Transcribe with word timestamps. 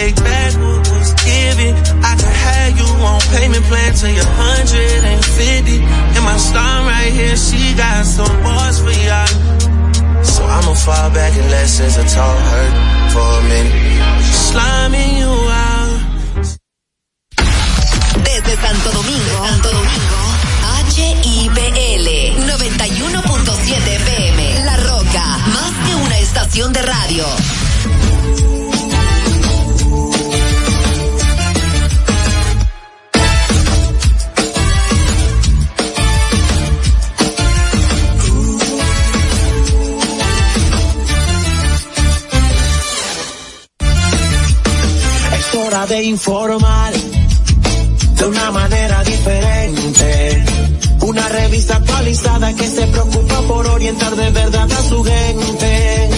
take 0.00 0.16
back 0.24 0.52
what 0.56 0.80
was 0.96 1.12
given. 1.28 1.72
I 2.00 2.12
can 2.20 2.34
have 2.46 2.72
you 2.80 2.88
on 3.04 3.20
payment 3.36 3.64
plan 3.68 3.90
till 3.92 4.12
you're 4.16 4.32
150. 4.32 5.76
And 6.16 6.24
my 6.24 6.38
star 6.48 6.74
right 6.88 7.12
here, 7.12 7.36
she 7.36 7.60
got 7.76 8.06
some 8.16 8.36
bars 8.44 8.80
for 8.80 8.94
y'all. 9.06 9.32
So 10.24 10.40
I'ma 10.56 10.74
fall 10.86 11.08
back 11.12 11.32
and 11.40 11.48
let 11.52 11.68
since 11.68 11.96
I 12.02 12.04
told 12.16 12.40
her 12.50 12.66
for 13.12 13.28
a 13.40 13.42
minute. 13.52 13.76
Sliming 14.48 15.12
you 15.20 15.32
out. 15.64 16.00
Desde 18.24 18.52
Santo 18.64 18.88
Domingo, 18.98 19.34
Santo 19.48 19.68
Domingo, 19.80 20.20
HIPL 20.96 22.08
91.7 22.48 23.96
FM. 24.02 24.40
La 24.64 24.76
Roca, 24.88 25.24
más 25.56 25.72
que 25.84 25.92
una 25.94 26.18
estación 26.18 26.72
de 26.72 26.82
radio. 26.82 27.24
De 45.88 46.02
informar 46.02 46.92
de 46.92 48.24
una 48.26 48.50
manera 48.50 49.02
diferente. 49.02 50.44
Una 51.00 51.26
revista 51.30 51.76
actualizada 51.76 52.54
que 52.54 52.68
se 52.68 52.86
preocupa 52.86 53.40
por 53.48 53.66
orientar 53.66 54.14
de 54.14 54.30
verdad 54.30 54.70
a 54.70 54.82
su 54.82 55.02
gente. 55.02 56.10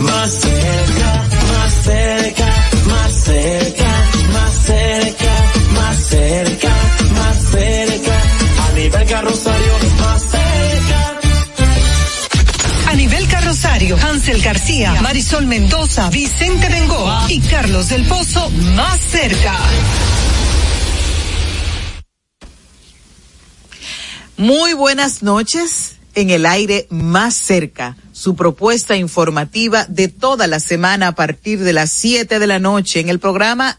Más 0.00 0.30
cerca, 0.32 1.24
más 1.52 1.74
cerca, 1.84 2.46
más 2.86 3.12
cerca, 3.12 3.90
más 4.32 4.52
cerca, 4.64 5.23
carrosario, 13.84 13.96
Hansel 13.96 14.42
García, 14.42 15.02
Marisol 15.02 15.46
Mendoza, 15.46 16.10
Vicente 16.10 16.68
Bengoa 16.68 17.26
y 17.28 17.40
Carlos 17.40 17.88
del 17.88 18.04
Pozo 18.06 18.50
más 18.50 19.00
cerca. 19.00 19.54
Muy 24.36 24.72
buenas 24.74 25.22
noches 25.22 25.96
en 26.14 26.30
el 26.30 26.46
aire 26.46 26.86
más 26.90 27.34
cerca. 27.34 27.96
Su 28.12 28.36
propuesta 28.36 28.96
informativa 28.96 29.84
de 29.86 30.08
toda 30.08 30.46
la 30.46 30.60
semana 30.60 31.08
a 31.08 31.14
partir 31.14 31.60
de 31.60 31.72
las 31.72 31.90
7 31.90 32.38
de 32.38 32.46
la 32.46 32.58
noche 32.58 33.00
en 33.00 33.08
el 33.08 33.18
programa 33.18 33.78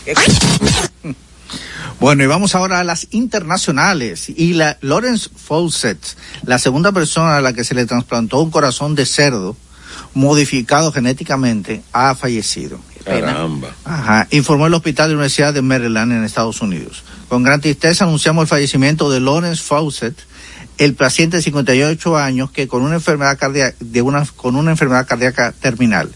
Bueno, 1.99 2.23
y 2.23 2.27
vamos 2.27 2.53
ahora 2.53 2.79
a 2.79 2.83
las 2.83 3.07
internacionales. 3.09 4.29
Y 4.29 4.53
la 4.53 4.77
Lawrence 4.81 5.29
Fawcett, 5.35 5.97
la 6.43 6.59
segunda 6.59 6.91
persona 6.91 7.37
a 7.37 7.41
la 7.41 7.53
que 7.53 7.63
se 7.63 7.73
le 7.73 7.87
trasplantó 7.87 8.39
un 8.39 8.51
corazón 8.51 8.93
de 8.93 9.07
cerdo 9.07 9.55
modificado 10.13 10.91
genéticamente, 10.91 11.81
ha 11.93 12.13
fallecido. 12.13 12.79
Caramba. 13.03 13.69
Ajá, 13.85 14.27
informó 14.31 14.67
el 14.67 14.73
Hospital 14.73 15.07
de 15.07 15.13
la 15.13 15.19
Universidad 15.19 15.53
de 15.53 15.61
Maryland 15.61 16.11
en 16.11 16.23
Estados 16.23 16.61
Unidos. 16.61 17.03
Con 17.29 17.41
gran 17.41 17.61
tristeza 17.61 18.03
anunciamos 18.03 18.43
el 18.43 18.47
fallecimiento 18.47 19.09
de 19.09 19.19
Lawrence 19.19 19.63
Fawcett, 19.63 20.15
el 20.77 20.93
paciente 20.93 21.37
de 21.37 21.43
58 21.43 22.17
años 22.17 22.51
que 22.51 22.67
con 22.67 22.83
una 22.83 22.95
enfermedad 22.95 23.37
cardíaca, 23.37 23.75
de 23.79 24.01
una, 24.01 24.25
con 24.35 24.55
una 24.55 24.71
enfermedad 24.71 25.07
cardíaca 25.07 25.53
terminal. 25.59 26.09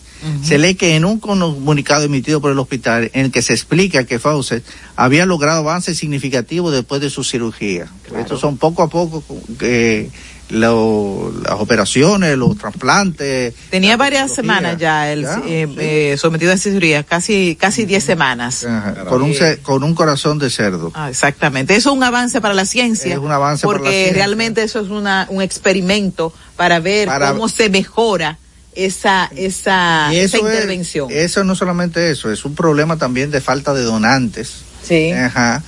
se 0.44 0.60
lee 0.60 0.75
que 0.75 0.96
en 0.96 1.03
un 1.03 1.20
comunicado 1.20 2.03
emitido 2.03 2.41
por 2.41 2.51
el 2.51 2.60
hospital 2.60 3.10
en 3.13 3.25
el 3.25 3.32
que 3.32 3.41
se 3.41 3.53
explica 3.53 4.03
que 4.03 4.20
Fawcett 4.20 4.63
había 4.96 5.25
logrado 5.25 5.60
avances 5.60 5.98
significativos 5.98 6.72
después 6.72 7.01
de 7.01 7.10
su 7.10 7.24
cirugía. 7.24 7.88
Estos 8.15 8.39
son 8.39 8.58
poco 8.58 8.84
a 8.84 8.89
poco 8.89 9.24
que 9.58 10.12
lo, 10.51 11.31
las 11.43 11.60
operaciones, 11.60 12.38
los 12.38 12.58
trasplantes. 12.58 13.53
Tenía 13.70 13.98
varias 13.98 14.34
semanas 14.34 14.77
ya, 14.77 15.12
el, 15.12 15.25
eh, 15.46 15.67
eh, 15.77 16.15
sometido 16.17 16.51
a 16.51 16.58
cirugía, 16.58 17.03
casi 17.03 17.55
casi 17.60 17.86
10 17.86 18.03
semanas. 18.03 18.67
con, 19.08 19.22
un, 19.22 19.34
con 19.62 19.84
un 19.84 19.96
corazón 19.96 20.39
de 20.39 20.50
cerdo. 20.50 20.91
Ah, 20.93 21.10
exactamente. 21.10 21.75
Eso 21.75 21.91
es 21.91 21.96
un 21.96 22.03
avance 22.03 22.41
para 22.41 22.53
la 22.53 22.65
ciencia. 22.65 23.13
Es 23.13 23.20
un 23.20 23.31
avance 23.31 23.65
porque 23.65 23.79
para 23.79 23.89
la 23.89 23.96
ciencia. 23.96 24.13
realmente 24.13 24.63
eso 24.63 24.79
es 24.79 24.89
una, 24.89 25.25
un 25.29 25.41
experimento 25.41 26.34
para 26.55 26.79
ver 26.79 27.10
cómo 27.29 27.48
se 27.48 27.70
mejora 27.70 28.38
esa, 28.74 29.29
esa, 29.36 30.13
esa 30.13 30.38
intervención. 30.38 31.10
eso 31.12 31.43
no 31.43 31.55
solamente 31.55 32.12
eso, 32.12 32.31
es 32.31 32.46
un 32.46 32.55
problema 32.55 32.98
también 32.98 33.31
de 33.31 33.41
falta 33.41 33.74
de 33.74 33.84
donantes. 33.84 34.63
Sí. 34.84 35.12
Ajá 35.12 35.63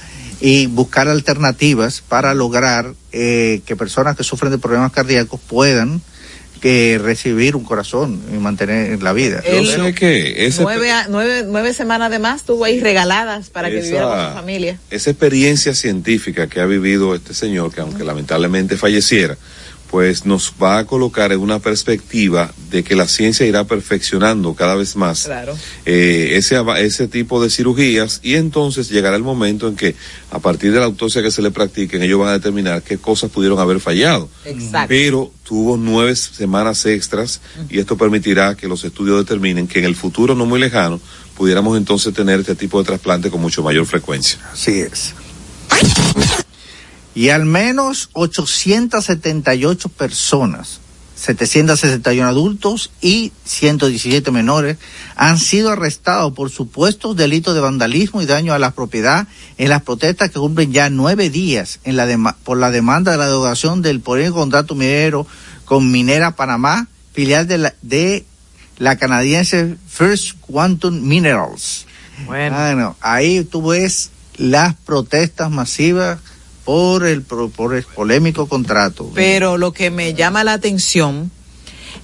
y 0.46 0.66
buscar 0.66 1.08
alternativas 1.08 2.04
para 2.06 2.34
lograr 2.34 2.94
eh, 3.14 3.62
que 3.66 3.78
personas 3.78 4.18
que 4.18 4.26
sufren 4.26 4.52
de 4.52 4.58
problemas 4.58 4.92
cardíacos 4.92 5.40
puedan 5.40 6.02
que 6.60 7.00
recibir 7.02 7.56
un 7.56 7.64
corazón 7.64 8.22
y 8.30 8.36
mantener 8.36 9.02
la 9.02 9.14
vida. 9.14 9.42
Yo 9.42 9.66
sé 9.66 9.94
que 9.94 10.46
ese 10.46 10.64
nueve, 10.64 10.92
nueve, 11.08 11.46
nueve, 11.48 11.74
semanas 11.74 12.12
de 12.12 12.20
más 12.20 12.44
tuvo 12.44 12.66
ahí 12.66 12.82
regaladas 12.82 13.52
para 13.52 13.70
esa, 13.70 13.78
que 13.78 13.84
viviera 13.84 14.06
con 14.06 14.28
su 14.28 14.34
familia. 14.34 14.80
Esa 14.90 15.12
experiencia 15.12 15.74
científica 15.74 16.48
que 16.48 16.60
ha 16.60 16.66
vivido 16.66 17.16
este 17.16 17.34
señor, 17.34 17.74
que 17.74 17.80
aunque 17.80 18.04
lamentablemente 18.04 18.76
falleciera, 18.76 19.38
pues 19.94 20.26
nos 20.26 20.56
va 20.60 20.80
a 20.80 20.86
colocar 20.88 21.32
en 21.34 21.40
una 21.40 21.60
perspectiva 21.60 22.52
de 22.72 22.84
que 22.84 22.96
la 22.96 23.08
ciencia 23.08 23.46
irá 23.46 23.64
perfeccionando 23.66 24.56
cada 24.56 24.74
vez 24.74 24.96
más 24.96 25.26
claro. 25.26 25.56
eh, 25.86 26.32
ese, 26.32 26.60
ese 26.80 27.08
tipo 27.08 27.44
de 27.44 27.52
cirugías 27.52 28.20
y 28.24 28.34
entonces 28.34 28.90
llegará 28.90 29.18
el 29.18 29.22
momento 29.22 29.68
en 29.68 29.76
que 29.76 29.94
a 30.32 30.40
partir 30.40 30.72
de 30.72 30.80
la 30.80 30.86
autopsia 30.86 31.22
que 31.22 31.30
se 31.30 31.44
le 31.44 31.52
practiquen 31.52 32.02
ellos 32.02 32.20
van 32.20 32.30
a 32.30 32.34
determinar 32.34 32.82
qué 32.82 32.98
cosas 32.98 33.30
pudieron 33.30 33.60
haber 33.60 33.80
fallado. 33.80 34.28
Exacto. 34.46 34.88
Pero 34.90 35.32
tuvo 35.44 35.78
nueve 35.78 36.16
semanas 36.16 36.88
extras 36.88 37.40
y 37.70 37.78
esto 37.78 37.96
permitirá 37.96 38.56
que 38.56 38.68
los 38.68 38.84
estudios 38.86 39.20
determinen 39.20 39.68
que 39.68 39.78
en 39.78 39.86
el 39.86 39.96
futuro 39.96 40.34
no 40.34 40.48
muy 40.48 40.60
lejano 40.60 41.00
pudiéramos 41.38 41.78
entonces 41.78 42.12
tener 42.16 42.40
este 42.40 42.56
tipo 42.56 42.80
de 42.80 42.86
trasplante 42.86 43.30
con 43.30 43.42
mucho 43.42 43.62
mayor 43.62 43.86
frecuencia. 43.86 44.40
Así 44.52 44.80
es 44.80 45.14
y 47.16 47.30
al 47.30 47.46
menos 47.46 48.10
878 48.14 49.90
personas, 49.90 50.80
761 51.16 52.28
adultos 52.28 52.92
y 53.02 53.32
117 53.46 54.32
menores 54.32 54.78
han 55.16 55.38
sido 55.38 55.70
arrestados 55.70 56.34
por 56.34 56.50
supuestos 56.50 57.16
delitos 57.16 57.56
de 57.56 57.62
vandalismo 57.62 58.22
y 58.22 58.26
daño 58.26 58.54
a 58.54 58.60
la 58.60 58.72
propiedad 58.72 59.28
en 59.58 59.70
las 59.70 59.84
protestas 59.84 60.32
que 60.32 60.40
cumplen 60.40 60.74
ya 60.74 60.90
nueve 60.90 61.30
días 61.30 61.80
en 61.84 61.96
la 61.96 62.36
por 62.44 62.58
la 62.58 62.72
demanda 62.72 63.12
de 63.12 63.18
la 63.20 63.28
derogación 63.28 63.82
del 63.82 64.02
poder 64.02 64.32
contrato 64.32 64.76
minero 64.76 65.26
con 65.66 65.92
Minera 65.92 66.36
Panamá, 66.36 66.88
filial 67.14 67.48
de 67.48 67.58
la, 67.58 67.76
de 67.82 68.26
la 68.80 68.98
canadiense 68.98 69.78
First 69.88 70.40
Quantum 70.42 71.08
Minerals. 71.08 71.86
Bueno. 72.26 72.56
bueno, 72.58 72.96
ahí 73.02 73.44
tú 73.44 73.70
ves 73.70 74.12
las 74.38 74.76
protestas 74.76 75.50
masivas 75.50 76.20
por 76.66 77.06
el, 77.06 77.22
por 77.22 77.76
el 77.76 77.84
polémico 77.84 78.48
contrato. 78.48 79.12
Pero 79.14 79.58
lo 79.58 79.74
que 79.74 79.92
me 79.92 80.14
llama 80.14 80.44
la 80.44 80.54
atención 80.54 81.32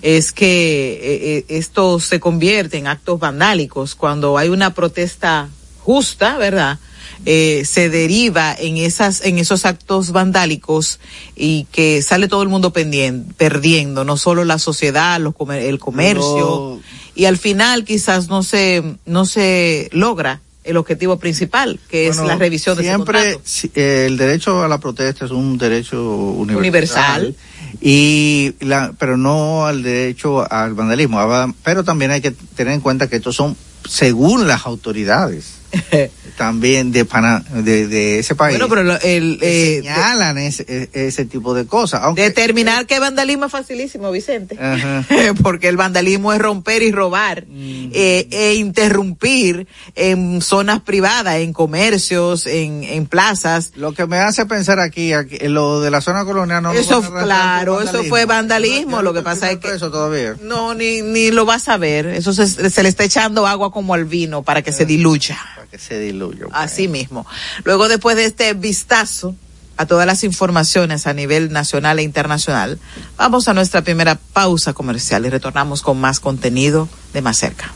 es 0.01 0.31
que 0.31 0.99
eh, 1.01 1.45
esto 1.49 1.99
se 1.99 2.19
convierte 2.19 2.77
en 2.77 2.87
actos 2.87 3.19
vandálicos 3.19 3.95
cuando 3.95 4.37
hay 4.37 4.49
una 4.49 4.73
protesta 4.73 5.49
justa, 5.79 6.37
¿verdad? 6.37 6.79
Eh, 7.25 7.63
se 7.65 7.89
deriva 7.89 8.55
en 8.57 8.77
esas 8.77 9.25
en 9.25 9.39
esos 9.39 9.65
actos 9.65 10.13
vandálicos 10.13 11.01
y 11.35 11.65
que 11.71 12.01
sale 12.01 12.29
todo 12.29 12.43
el 12.43 12.49
mundo 12.49 12.71
pendiente, 12.71 13.33
perdiendo 13.37 14.05
no 14.05 14.15
solo 14.15 14.45
la 14.45 14.57
sociedad 14.57 15.19
los 15.19 15.35
comer, 15.35 15.63
el 15.63 15.79
comercio 15.79 16.79
y 17.15 17.25
al 17.25 17.37
final 17.37 17.83
quizás 17.83 18.29
no 18.29 18.41
se 18.41 18.95
no 19.05 19.25
se 19.25 19.89
logra 19.91 20.39
el 20.69 20.77
objetivo 20.77 21.17
principal, 21.17 21.79
que 21.89 22.07
bueno, 22.07 22.21
es 22.21 22.27
la 22.27 22.35
revisión 22.35 22.77
de 22.77 22.83
siempre 22.83 23.39
ese 23.43 23.71
eh, 23.73 24.05
el 24.05 24.17
derecho 24.17 24.63
a 24.63 24.67
la 24.67 24.77
protesta 24.77 25.25
es 25.25 25.31
un 25.31 25.57
derecho 25.57 25.99
universal, 26.13 26.59
universal. 26.59 27.35
y 27.81 28.53
la, 28.59 28.93
pero 28.97 29.17
no 29.17 29.65
al 29.65 29.81
derecho 29.81 30.45
al 30.51 30.75
vandalismo. 30.75 31.19
Pero 31.63 31.83
también 31.83 32.11
hay 32.11 32.21
que 32.21 32.31
tener 32.31 32.73
en 32.73 32.81
cuenta 32.81 33.07
que 33.07 33.15
estos 33.15 33.35
son 33.35 33.57
según 33.87 34.47
las 34.47 34.65
autoridades. 34.65 35.55
también 36.29 36.91
de, 36.91 37.05
Pana, 37.05 37.43
de, 37.49 37.87
de 37.87 38.19
ese 38.19 38.35
país. 38.35 38.57
Bueno, 38.57 38.69
pero 38.69 38.99
el, 39.01 39.39
eh, 39.41 39.81
señalan 39.81 40.35
de, 40.35 40.47
ese, 40.47 40.89
ese 40.93 41.25
tipo 41.25 41.53
de 41.53 41.65
cosas. 41.65 42.01
Aunque, 42.03 42.23
determinar 42.23 42.85
que 42.85 42.99
vandalismo 42.99 43.45
es 43.45 43.51
facilísimo, 43.51 44.11
Vicente. 44.11 44.57
Ajá. 44.59 45.05
Porque 45.43 45.67
el 45.67 45.77
vandalismo 45.77 46.33
es 46.33 46.39
romper 46.39 46.83
y 46.83 46.91
robar 46.91 47.45
mm. 47.47 47.91
eh, 47.93 48.27
e 48.31 48.53
interrumpir 48.55 49.67
en 49.95 50.41
zonas 50.41 50.81
privadas, 50.81 51.37
en 51.37 51.53
comercios, 51.53 52.45
en, 52.45 52.83
en 52.83 53.05
plazas. 53.05 53.71
Lo 53.75 53.93
que 53.93 54.05
me 54.05 54.17
hace 54.17 54.45
pensar 54.45 54.79
aquí, 54.79 55.13
aquí 55.13 55.37
lo 55.47 55.81
de 55.81 55.91
la 55.91 56.01
zona 56.01 56.25
colonial 56.25 56.63
no 56.63 56.71
Eso, 56.71 57.01
claro, 57.01 57.81
eso 57.81 58.03
fue 58.05 58.25
vandalismo. 58.25 58.97
No, 58.97 59.01
lo 59.01 59.13
que 59.13 59.21
pasa 59.21 59.51
es 59.51 59.59
que. 59.59 59.69
Eso 59.69 59.91
todavía. 59.91 60.35
No, 60.41 60.73
ni, 60.73 61.01
ni 61.01 61.31
lo 61.31 61.45
vas 61.45 61.67
a 61.69 61.77
ver. 61.77 62.07
Eso 62.07 62.33
se, 62.33 62.47
se 62.47 62.83
le 62.83 62.89
está 62.89 63.03
echando 63.03 63.47
agua 63.47 63.71
como 63.71 63.93
al 63.93 64.05
vino 64.05 64.43
para 64.43 64.61
que 64.61 64.71
se 64.71 64.85
diluya 64.85 65.37
que 65.69 65.77
se 65.77 65.99
diluya. 65.99 66.45
Así 66.51 66.87
mismo. 66.87 67.25
Luego, 67.63 67.87
después 67.87 68.15
de 68.15 68.25
este 68.25 68.53
vistazo 68.53 69.35
a 69.77 69.85
todas 69.85 70.05
las 70.05 70.23
informaciones 70.23 71.07
a 71.07 71.13
nivel 71.13 71.53
nacional 71.53 71.99
e 71.99 72.03
internacional, 72.03 72.79
vamos 73.17 73.47
a 73.47 73.53
nuestra 73.53 73.81
primera 73.81 74.19
pausa 74.33 74.73
comercial 74.73 75.25
y 75.25 75.29
retornamos 75.29 75.81
con 75.81 75.99
más 75.99 76.19
contenido 76.19 76.89
de 77.13 77.21
Más 77.21 77.37
Cerca. 77.37 77.71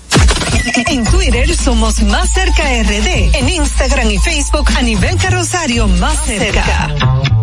En 0.88 1.05
Twitter 1.05 1.55
somos 1.55 2.01
Más 2.03 2.33
Cerca 2.33 2.63
RD, 2.63 3.35
en 3.35 3.50
Instagram 3.50 4.09
y 4.12 4.17
Facebook 4.17 4.69
a 4.75 4.81
nivel 4.81 5.17
carrosario 5.17 5.88
Más 5.88 6.25
Cerca. 6.25 7.42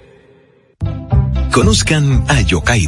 Conozcan 1.51 2.23
a 2.27 2.41
Yokairi. 2.41 2.87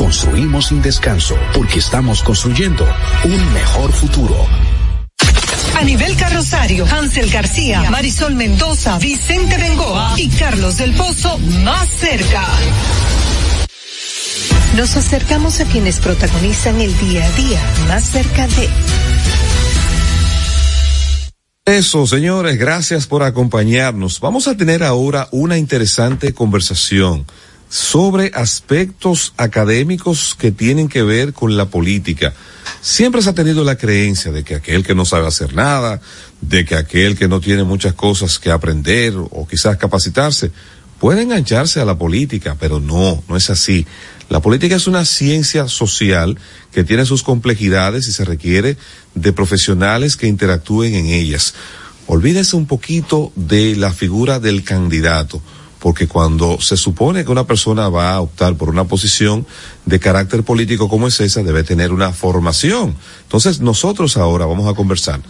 construimos 0.01 0.69
sin 0.69 0.81
descanso 0.81 1.35
porque 1.53 1.77
estamos 1.77 2.23
construyendo 2.23 2.87
un 3.23 3.53
mejor 3.53 3.91
futuro. 3.91 4.35
A 5.79 5.83
nivel 5.83 6.15
carrosario, 6.15 6.87
Hansel 6.87 7.29
García, 7.29 7.87
Marisol 7.91 8.33
Mendoza, 8.33 8.97
Vicente 8.97 9.57
Bengoa 9.57 10.15
y 10.17 10.27
Carlos 10.29 10.77
del 10.77 10.93
Pozo 10.93 11.37
más 11.37 11.87
cerca. 11.87 12.43
Nos 14.75 14.97
acercamos 14.97 15.59
a 15.59 15.65
quienes 15.65 15.99
protagonizan 15.99 16.81
el 16.81 16.97
día 16.97 17.23
a 17.23 17.31
día 17.33 17.61
más 17.87 18.03
cerca 18.03 18.47
de... 18.47 18.69
Eso, 21.63 22.07
señores, 22.07 22.57
gracias 22.57 23.05
por 23.05 23.21
acompañarnos. 23.21 24.19
Vamos 24.19 24.47
a 24.47 24.57
tener 24.57 24.81
ahora 24.81 25.27
una 25.29 25.59
interesante 25.59 26.33
conversación 26.33 27.27
sobre 27.71 28.31
aspectos 28.35 29.33
académicos 29.37 30.35
que 30.37 30.51
tienen 30.51 30.89
que 30.89 31.03
ver 31.03 31.31
con 31.31 31.55
la 31.55 31.67
política. 31.67 32.33
Siempre 32.81 33.21
se 33.21 33.29
ha 33.29 33.33
tenido 33.33 33.63
la 33.63 33.77
creencia 33.77 34.29
de 34.33 34.43
que 34.43 34.55
aquel 34.55 34.83
que 34.83 34.93
no 34.93 35.05
sabe 35.05 35.25
hacer 35.25 35.55
nada, 35.55 36.01
de 36.41 36.65
que 36.65 36.75
aquel 36.75 37.17
que 37.17 37.29
no 37.29 37.39
tiene 37.39 37.63
muchas 37.63 37.93
cosas 37.93 38.39
que 38.39 38.51
aprender 38.51 39.13
o 39.15 39.47
quizás 39.49 39.77
capacitarse, 39.77 40.51
puede 40.99 41.21
engancharse 41.21 41.79
a 41.79 41.85
la 41.85 41.97
política, 41.97 42.57
pero 42.59 42.81
no, 42.81 43.23
no 43.29 43.37
es 43.37 43.49
así. 43.49 43.87
La 44.27 44.41
política 44.41 44.75
es 44.75 44.87
una 44.87 45.05
ciencia 45.05 45.69
social 45.69 46.37
que 46.73 46.83
tiene 46.83 47.05
sus 47.05 47.23
complejidades 47.23 48.05
y 48.09 48.11
se 48.11 48.25
requiere 48.25 48.75
de 49.15 49.31
profesionales 49.31 50.17
que 50.17 50.27
interactúen 50.27 50.93
en 50.93 51.05
ellas. 51.05 51.53
Olvídese 52.05 52.57
un 52.57 52.65
poquito 52.65 53.31
de 53.37 53.77
la 53.77 53.93
figura 53.93 54.41
del 54.41 54.65
candidato 54.65 55.41
porque 55.81 56.07
cuando 56.07 56.61
se 56.61 56.77
supone 56.77 57.25
que 57.25 57.31
una 57.31 57.47
persona 57.47 57.89
va 57.89 58.13
a 58.13 58.21
optar 58.21 58.55
por 58.55 58.69
una 58.69 58.83
posición 58.83 59.47
de 59.83 59.99
carácter 59.99 60.43
político 60.43 60.87
como 60.87 61.07
es 61.07 61.19
esa, 61.19 61.41
debe 61.41 61.63
tener 61.63 61.91
una 61.91 62.13
formación. 62.13 62.95
Entonces 63.23 63.61
nosotros 63.61 64.15
ahora 64.15 64.45
vamos 64.45 64.71
a 64.71 64.75
conversar 64.75 65.21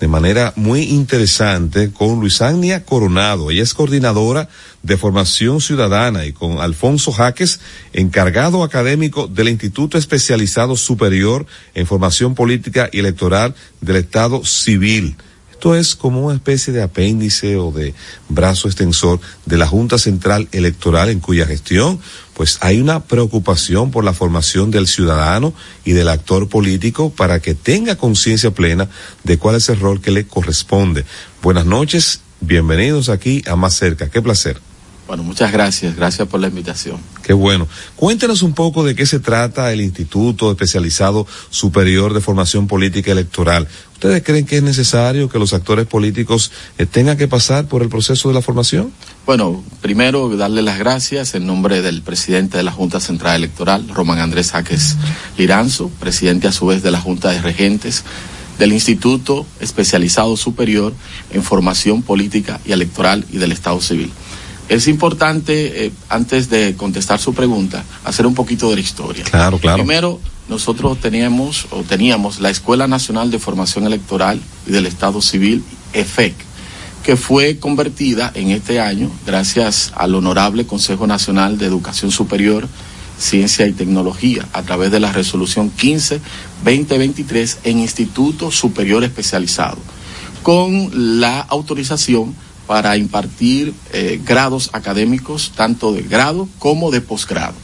de 0.00 0.06
manera 0.06 0.52
muy 0.56 0.82
interesante 0.82 1.90
con 1.90 2.20
Luisania 2.20 2.84
Coronado. 2.84 3.50
Ella 3.50 3.62
es 3.62 3.72
coordinadora 3.72 4.50
de 4.82 4.98
formación 4.98 5.62
ciudadana 5.62 6.26
y 6.26 6.34
con 6.34 6.58
Alfonso 6.58 7.10
Jaques, 7.10 7.60
encargado 7.94 8.62
académico 8.62 9.26
del 9.26 9.48
Instituto 9.48 9.96
Especializado 9.96 10.76
Superior 10.76 11.46
en 11.74 11.86
Formación 11.86 12.34
Política 12.34 12.90
y 12.92 12.98
Electoral 12.98 13.54
del 13.80 13.96
Estado 13.96 14.44
Civil. 14.44 15.16
Esto 15.64 15.76
es 15.76 15.96
como 15.96 16.26
una 16.26 16.34
especie 16.34 16.74
de 16.74 16.82
apéndice 16.82 17.56
o 17.56 17.72
de 17.72 17.94
brazo 18.28 18.68
extensor 18.68 19.18
de 19.46 19.56
la 19.56 19.66
Junta 19.66 19.96
Central 19.96 20.46
Electoral 20.52 21.08
en 21.08 21.20
cuya 21.20 21.46
gestión 21.46 21.98
pues 22.34 22.58
hay 22.60 22.82
una 22.82 23.04
preocupación 23.04 23.90
por 23.90 24.04
la 24.04 24.12
formación 24.12 24.70
del 24.70 24.86
ciudadano 24.86 25.54
y 25.86 25.92
del 25.92 26.10
actor 26.10 26.50
político 26.50 27.08
para 27.08 27.40
que 27.40 27.54
tenga 27.54 27.96
conciencia 27.96 28.50
plena 28.50 28.90
de 29.22 29.38
cuál 29.38 29.56
es 29.56 29.70
el 29.70 29.80
rol 29.80 30.02
que 30.02 30.10
le 30.10 30.26
corresponde. 30.26 31.06
Buenas 31.40 31.64
noches, 31.64 32.20
bienvenidos 32.42 33.08
aquí 33.08 33.42
a 33.46 33.56
Más 33.56 33.74
Cerca. 33.74 34.10
Qué 34.10 34.20
placer. 34.20 34.60
Bueno, 35.06 35.22
muchas 35.22 35.52
gracias, 35.52 35.96
gracias 35.96 36.26
por 36.28 36.40
la 36.40 36.48
invitación. 36.48 36.98
Qué 37.22 37.34
bueno. 37.34 37.68
Cuéntenos 37.94 38.40
un 38.40 38.54
poco 38.54 38.84
de 38.84 38.94
qué 38.94 39.04
se 39.04 39.20
trata 39.20 39.70
el 39.70 39.82
Instituto 39.82 40.50
Especializado 40.50 41.26
Superior 41.50 42.14
de 42.14 42.22
Formación 42.22 42.66
Política 42.66 43.12
Electoral. 43.12 43.68
¿Ustedes 44.04 44.22
creen 44.22 44.44
que 44.44 44.58
es 44.58 44.62
necesario 44.62 45.30
que 45.30 45.38
los 45.38 45.54
actores 45.54 45.86
políticos 45.86 46.52
eh, 46.76 46.84
tengan 46.84 47.16
que 47.16 47.26
pasar 47.26 47.68
por 47.68 47.80
el 47.80 47.88
proceso 47.88 48.28
de 48.28 48.34
la 48.34 48.42
formación? 48.42 48.92
Bueno, 49.24 49.64
primero 49.80 50.28
darle 50.36 50.60
las 50.60 50.78
gracias 50.78 51.34
en 51.34 51.46
nombre 51.46 51.80
del 51.80 52.02
presidente 52.02 52.58
de 52.58 52.64
la 52.64 52.70
Junta 52.70 53.00
Central 53.00 53.36
Electoral, 53.36 53.88
Román 53.88 54.18
Andrés 54.18 54.50
Jaques 54.50 54.96
Liranzo, 55.38 55.88
presidente 56.00 56.46
a 56.46 56.52
su 56.52 56.66
vez 56.66 56.82
de 56.82 56.90
la 56.90 57.00
Junta 57.00 57.30
de 57.30 57.40
Regentes 57.40 58.04
del 58.58 58.74
Instituto 58.74 59.46
Especializado 59.60 60.36
Superior 60.36 60.92
en 61.30 61.42
Formación 61.42 62.02
Política 62.02 62.60
y 62.66 62.72
Electoral 62.72 63.24
y 63.32 63.38
del 63.38 63.52
Estado 63.52 63.80
Civil. 63.80 64.12
Es 64.68 64.86
importante, 64.86 65.86
eh, 65.86 65.92
antes 66.10 66.50
de 66.50 66.74
contestar 66.76 67.20
su 67.20 67.32
pregunta, 67.32 67.82
hacer 68.04 68.26
un 68.26 68.34
poquito 68.34 68.68
de 68.68 68.74
la 68.74 68.80
historia. 68.82 69.24
Claro, 69.24 69.58
claro. 69.58 69.78
Primero, 69.78 70.20
nosotros 70.48 71.00
teníamos 71.00 71.66
o 71.70 71.82
teníamos 71.82 72.40
la 72.40 72.50
Escuela 72.50 72.86
Nacional 72.86 73.30
de 73.30 73.38
Formación 73.38 73.86
Electoral 73.86 74.40
y 74.66 74.72
del 74.72 74.86
Estado 74.86 75.22
Civil, 75.22 75.64
EFEC, 75.92 76.34
que 77.02 77.16
fue 77.16 77.58
convertida 77.58 78.30
en 78.34 78.50
este 78.50 78.80
año, 78.80 79.10
gracias 79.26 79.92
al 79.94 80.14
Honorable 80.14 80.66
Consejo 80.66 81.06
Nacional 81.06 81.58
de 81.58 81.66
Educación 81.66 82.10
Superior, 82.10 82.68
Ciencia 83.18 83.66
y 83.66 83.72
Tecnología, 83.72 84.46
a 84.52 84.62
través 84.62 84.90
de 84.90 85.00
la 85.00 85.12
resolución 85.12 85.72
15-2023 85.76 87.58
en 87.64 87.78
Instituto 87.80 88.50
Superior 88.50 89.04
Especializado, 89.04 89.78
con 90.42 91.20
la 91.20 91.40
autorización 91.40 92.34
para 92.66 92.96
impartir 92.96 93.74
eh, 93.92 94.20
grados 94.24 94.70
académicos, 94.72 95.52
tanto 95.54 95.92
de 95.92 96.02
grado 96.02 96.48
como 96.58 96.90
de 96.90 97.00
posgrado. 97.00 97.54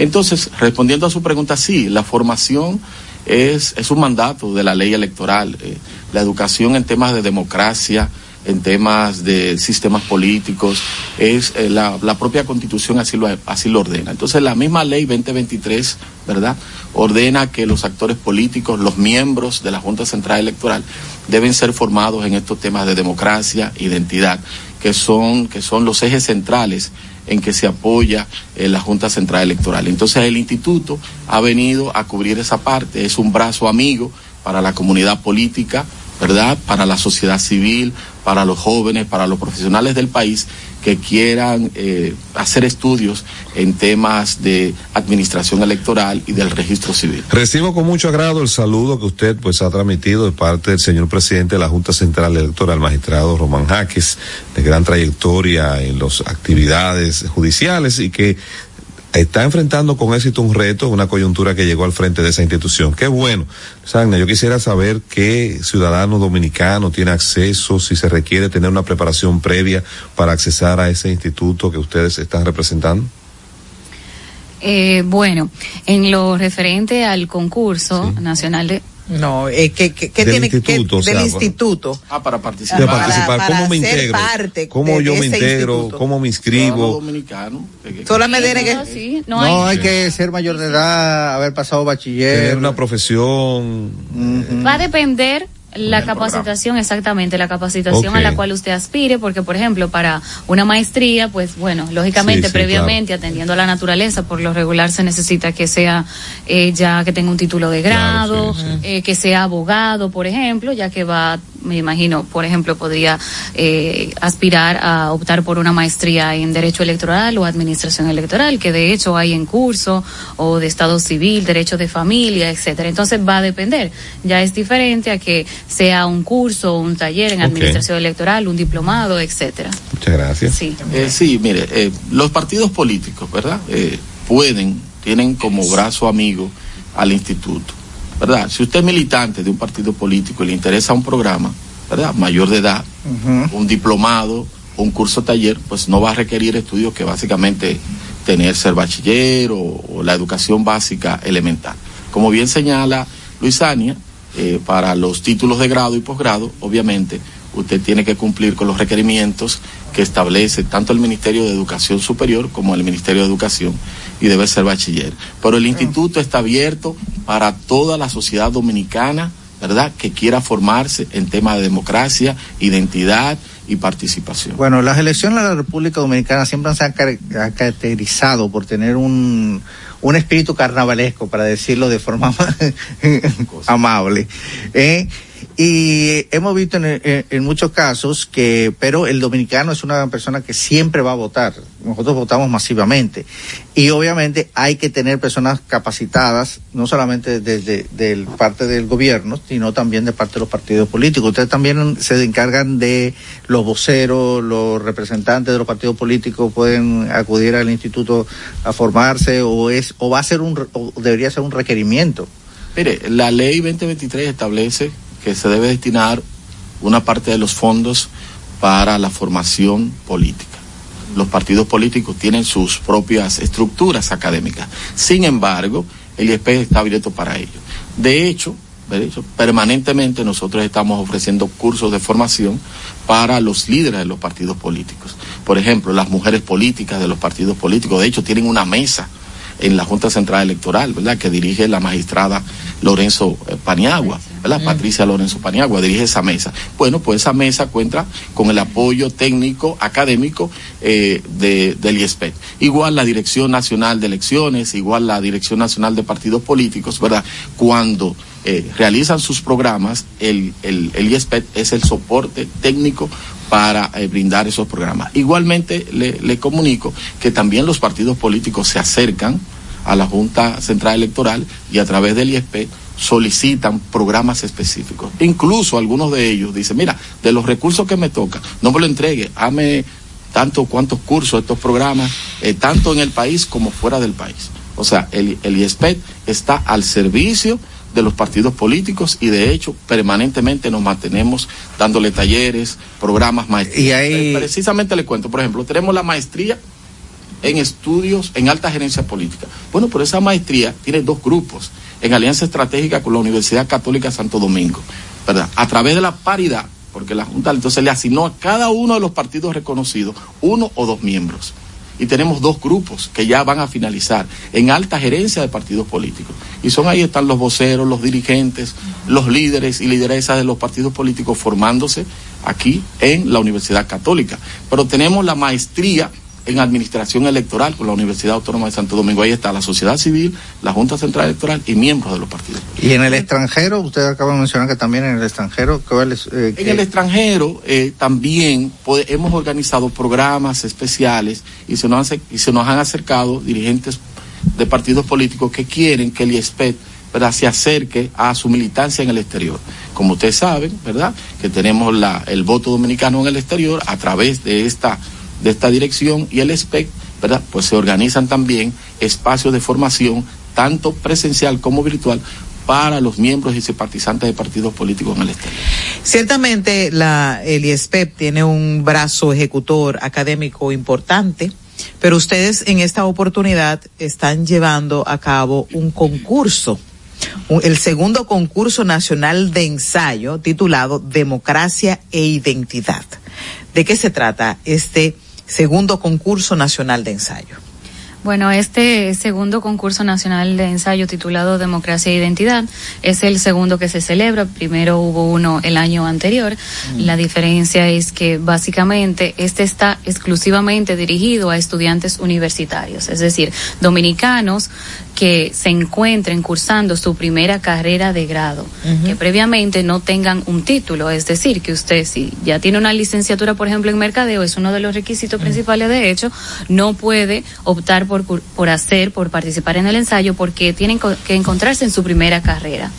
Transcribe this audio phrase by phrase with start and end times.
[0.00, 2.80] Entonces, respondiendo a su pregunta, sí, la formación
[3.26, 5.58] es, un mandato de la ley electoral.
[5.60, 5.76] Eh,
[6.14, 8.08] la educación en temas de democracia,
[8.46, 10.80] en temas de sistemas políticos,
[11.18, 14.10] es eh, la, la, propia constitución así lo, así lo ordena.
[14.10, 16.56] Entonces la misma ley 2023, ¿verdad?
[16.94, 20.82] Ordena que los actores políticos, los miembros de la Junta Central Electoral,
[21.28, 24.40] deben ser formados en estos temas de democracia, identidad,
[24.80, 26.90] que son, que son los ejes centrales
[27.30, 29.88] en que se apoya eh, la Junta Central Electoral.
[29.88, 34.12] Entonces el instituto ha venido a cubrir esa parte, es un brazo amigo
[34.44, 35.86] para la comunidad política,
[36.20, 36.58] ¿verdad?
[36.66, 37.92] Para la sociedad civil,
[38.24, 40.46] para los jóvenes, para los profesionales del país
[40.82, 47.22] que quieran eh, hacer estudios en temas de administración electoral y del registro civil.
[47.30, 51.08] Recibo con mucho agrado el saludo que usted pues ha transmitido de parte del señor
[51.08, 54.16] presidente de la Junta Central Electoral, magistrado Román Jaques,
[54.54, 58.36] de gran trayectoria en las actividades judiciales y que
[59.12, 62.94] está enfrentando con éxito un reto, una coyuntura que llegó al frente de esa institución.
[62.94, 63.46] Qué bueno.
[63.84, 69.40] Sagna, yo quisiera saber qué ciudadano dominicano tiene acceso, si se requiere tener una preparación
[69.40, 69.82] previa
[70.14, 73.04] para accesar a ese instituto que ustedes están representando.
[74.62, 75.50] Eh, bueno,
[75.86, 78.22] en lo referente al concurso sí.
[78.22, 82.00] nacional de No, eh, ¿qué, qué, qué Del tiene que instituto, o del sea, instituto?
[82.08, 82.86] Ah, para participar.
[82.86, 85.98] Para- participar, para cómo me integro, parte cómo de- yo de me integro, instituto.
[85.98, 86.92] cómo me inscribo.
[86.92, 87.66] dominicano.
[87.82, 90.66] que- que- Solamente tiene que No, sí, No, no, hay, hay, que ser mayor de
[90.66, 92.38] edad, haber pasado bachiller.
[92.40, 93.90] tener una profesión.
[94.64, 96.26] va a depender la programa.
[96.26, 101.28] capacitación, exactamente, la capacitación a la cual usted aspire, porque por ejemplo, para una maestría,
[101.28, 105.52] pues bueno, lógicamente, Sí, sí, previamente, atendiendo a la naturaleza, por lo regular se necesita
[105.52, 106.04] que sea
[106.46, 108.64] eh, ya que tenga un título de grado, sí.
[108.82, 113.18] eh, que sea abogado, por ejemplo, ya que va, me imagino, por ejemplo, podría
[113.54, 118.92] eh, aspirar a optar por una maestría en Derecho Electoral o Administración Electoral, que de
[118.92, 120.02] hecho hay en curso,
[120.36, 122.88] o de Estado Civil, Derecho de Familia, etcétera.
[122.88, 123.90] Entonces va a depender.
[124.24, 127.40] Ya es diferente a que sea un curso, un taller en.
[127.50, 129.70] Administración Electoral, un diplomado, etcétera.
[129.92, 130.54] Muchas gracias.
[130.54, 130.76] Sí.
[130.92, 133.60] Eh, sí, mire, eh, los partidos políticos, ¿verdad?
[133.68, 136.50] Eh, pueden, tienen como brazo amigo
[136.96, 137.74] al instituto,
[138.20, 138.48] ¿verdad?
[138.50, 141.50] Si usted es militante de un partido político y le interesa un programa,
[141.88, 142.14] ¿verdad?
[142.14, 142.84] Mayor de edad,
[143.52, 147.78] un diplomado, un curso taller, pues no va a requerir estudios que básicamente
[148.24, 151.74] tener ser bachiller o, o la educación básica elemental.
[152.10, 153.06] Como bien señala
[153.40, 153.96] Luisania,
[154.36, 157.20] eh, para los títulos de grado y posgrado, obviamente,
[157.54, 159.58] usted tiene que cumplir con los requerimientos
[159.92, 163.74] que establece tanto el Ministerio de Educación Superior como el Ministerio de Educación
[164.20, 165.12] y debe ser bachiller.
[165.42, 169.30] Pero el instituto está abierto para toda la sociedad dominicana,
[169.60, 174.56] ¿verdad?, que quiera formarse en temas de democracia, identidad y participación.
[174.56, 178.96] Bueno, las elecciones de la República Dominicana siempre se han car- ha caracterizado por tener
[178.96, 179.62] un,
[180.00, 182.34] un espíritu carnavalesco, para decirlo de forma
[183.66, 184.26] amable.
[184.74, 185.06] ¿eh?
[185.62, 191.02] Y hemos visto en, muchos casos que, pero el dominicano es una persona que siempre
[191.02, 191.52] va a votar.
[191.84, 193.26] Nosotros votamos masivamente.
[193.74, 199.74] Y obviamente hay que tener personas capacitadas, no solamente desde del parte del gobierno, sino
[199.74, 201.28] también de parte de los partidos políticos.
[201.28, 203.12] Ustedes también se encargan de
[203.46, 208.26] los voceros, los representantes de los partidos políticos pueden acudir al instituto
[208.64, 212.26] a formarse o es o va a ser un o debería ser un requerimiento.
[212.78, 214.90] Mire, la ley 2023 establece
[215.22, 216.22] que se debe destinar
[216.80, 218.08] una parte de los fondos
[218.60, 220.58] para la formación política.
[221.16, 224.68] Los partidos políticos tienen sus propias estructuras académicas.
[224.94, 225.84] Sin embargo,
[226.16, 227.48] el IEP está abierto para ello.
[227.96, 228.54] De hecho,
[228.90, 232.58] de hecho, permanentemente nosotros estamos ofreciendo cursos de formación
[233.06, 235.14] para los líderes de los partidos políticos.
[235.44, 239.08] Por ejemplo, las mujeres políticas de los partidos políticos, de hecho, tienen una mesa
[239.60, 241.18] en la Junta Central Electoral, ¿verdad?
[241.18, 242.42] Que dirige la magistrada
[242.82, 244.62] Lorenzo eh, Paniagua, ¿verdad?
[244.64, 246.52] Patricia Lorenzo Paniagua dirige esa mesa.
[246.78, 252.32] Bueno, pues esa mesa cuenta con el apoyo técnico, académico eh, de, del IESPED.
[252.60, 257.24] Igual la Dirección Nacional de Elecciones, igual la Dirección Nacional de Partidos Políticos, ¿verdad?
[257.56, 263.10] Cuando eh, realizan sus programas, el, el, el IESPED es el soporte técnico
[263.50, 265.10] para eh, brindar esos programas.
[265.14, 269.40] Igualmente le, le comunico que también los partidos políticos se acercan
[269.84, 275.10] a la Junta Central Electoral y a través del IESP solicitan programas específicos.
[275.20, 278.86] Incluso algunos de ellos dicen, mira, de los recursos que me toca, no me lo
[278.86, 279.84] entregue, hame
[280.32, 282.10] tanto cuantos cursos, estos programas,
[282.42, 284.50] eh, tanto en el país como fuera del país.
[284.76, 287.58] O sea, el, el IESPED está al servicio
[287.94, 293.84] de los partidos políticos y de hecho permanentemente nos mantenemos dándole talleres, programas, maestrías.
[293.86, 296.58] Y ahí- Precisamente le cuento, por ejemplo, tenemos la maestría
[297.42, 299.46] en estudios en alta gerencia política.
[299.72, 304.38] Bueno, pero esa maestría tiene dos grupos, en alianza estratégica con la Universidad Católica Santo
[304.38, 304.80] Domingo,
[305.26, 305.48] ¿verdad?
[305.56, 309.00] A través de la paridad, porque la Junta entonces le asignó a cada uno de
[309.00, 311.52] los partidos reconocidos uno o dos miembros.
[311.98, 316.34] Y tenemos dos grupos que ya van a finalizar en alta gerencia de partidos políticos.
[316.62, 318.74] Y son ahí están los voceros, los dirigentes,
[319.06, 322.06] los líderes y lideresas de los partidos políticos formándose
[322.46, 324.38] aquí en la Universidad Católica.
[324.70, 326.10] Pero tenemos la maestría
[326.46, 329.22] en administración electoral con la Universidad Autónoma de Santo Domingo.
[329.22, 332.62] Ahí está la sociedad civil, la Junta Central Electoral y miembros de los partidos.
[332.80, 336.28] Y en el extranjero, usted acaba de mencionar que también en el extranjero, ¿cuál es,
[336.32, 338.72] eh, En el extranjero eh, también
[339.08, 343.98] hemos organizado programas especiales y se, nos han, ace- y se nos han acercado dirigentes
[344.56, 346.42] de partidos políticos que quieren que el
[347.12, 347.32] ¿verdad?
[347.32, 349.58] se acerque a su militancia en el exterior.
[349.94, 351.12] Como ustedes saben, ¿verdad?
[351.42, 354.98] Que tenemos la, el voto dominicano en el exterior a través de esta,
[355.42, 356.88] de esta dirección y el SPEC,
[357.20, 357.42] ¿verdad?
[357.50, 360.24] Pues se organizan también espacios de formación,
[360.54, 362.20] tanto presencial como virtual,
[362.66, 365.60] para los miembros y simpatizantes de partidos políticos en el exterior.
[366.04, 371.50] Ciertamente la, el IESPEP tiene un brazo ejecutor académico importante,
[371.98, 376.78] pero ustedes en esta oportunidad están llevando a cabo un concurso
[377.62, 383.04] el segundo concurso nacional de ensayo titulado Democracia e Identidad.
[383.74, 385.16] ¿De qué se trata este
[385.50, 387.56] segundo concurso nacional de ensayo?
[388.22, 392.64] Bueno, este segundo concurso nacional de ensayo titulado Democracia e Identidad
[393.00, 394.44] es el segundo que se celebra.
[394.44, 396.54] Primero hubo uno el año anterior.
[396.98, 404.68] La diferencia es que básicamente este está exclusivamente dirigido a estudiantes universitarios, es decir, dominicanos
[405.20, 408.64] que se encuentren cursando su primera carrera de grado,
[409.04, 413.52] que previamente no tengan un título, es decir, que usted si ya tiene una licenciatura,
[413.52, 416.32] por ejemplo, en mercadeo, es uno de los requisitos principales de hecho,
[416.68, 421.84] no puede optar por, por hacer, por participar en el ensayo, porque tienen que encontrarse
[421.84, 422.90] en su primera carrera,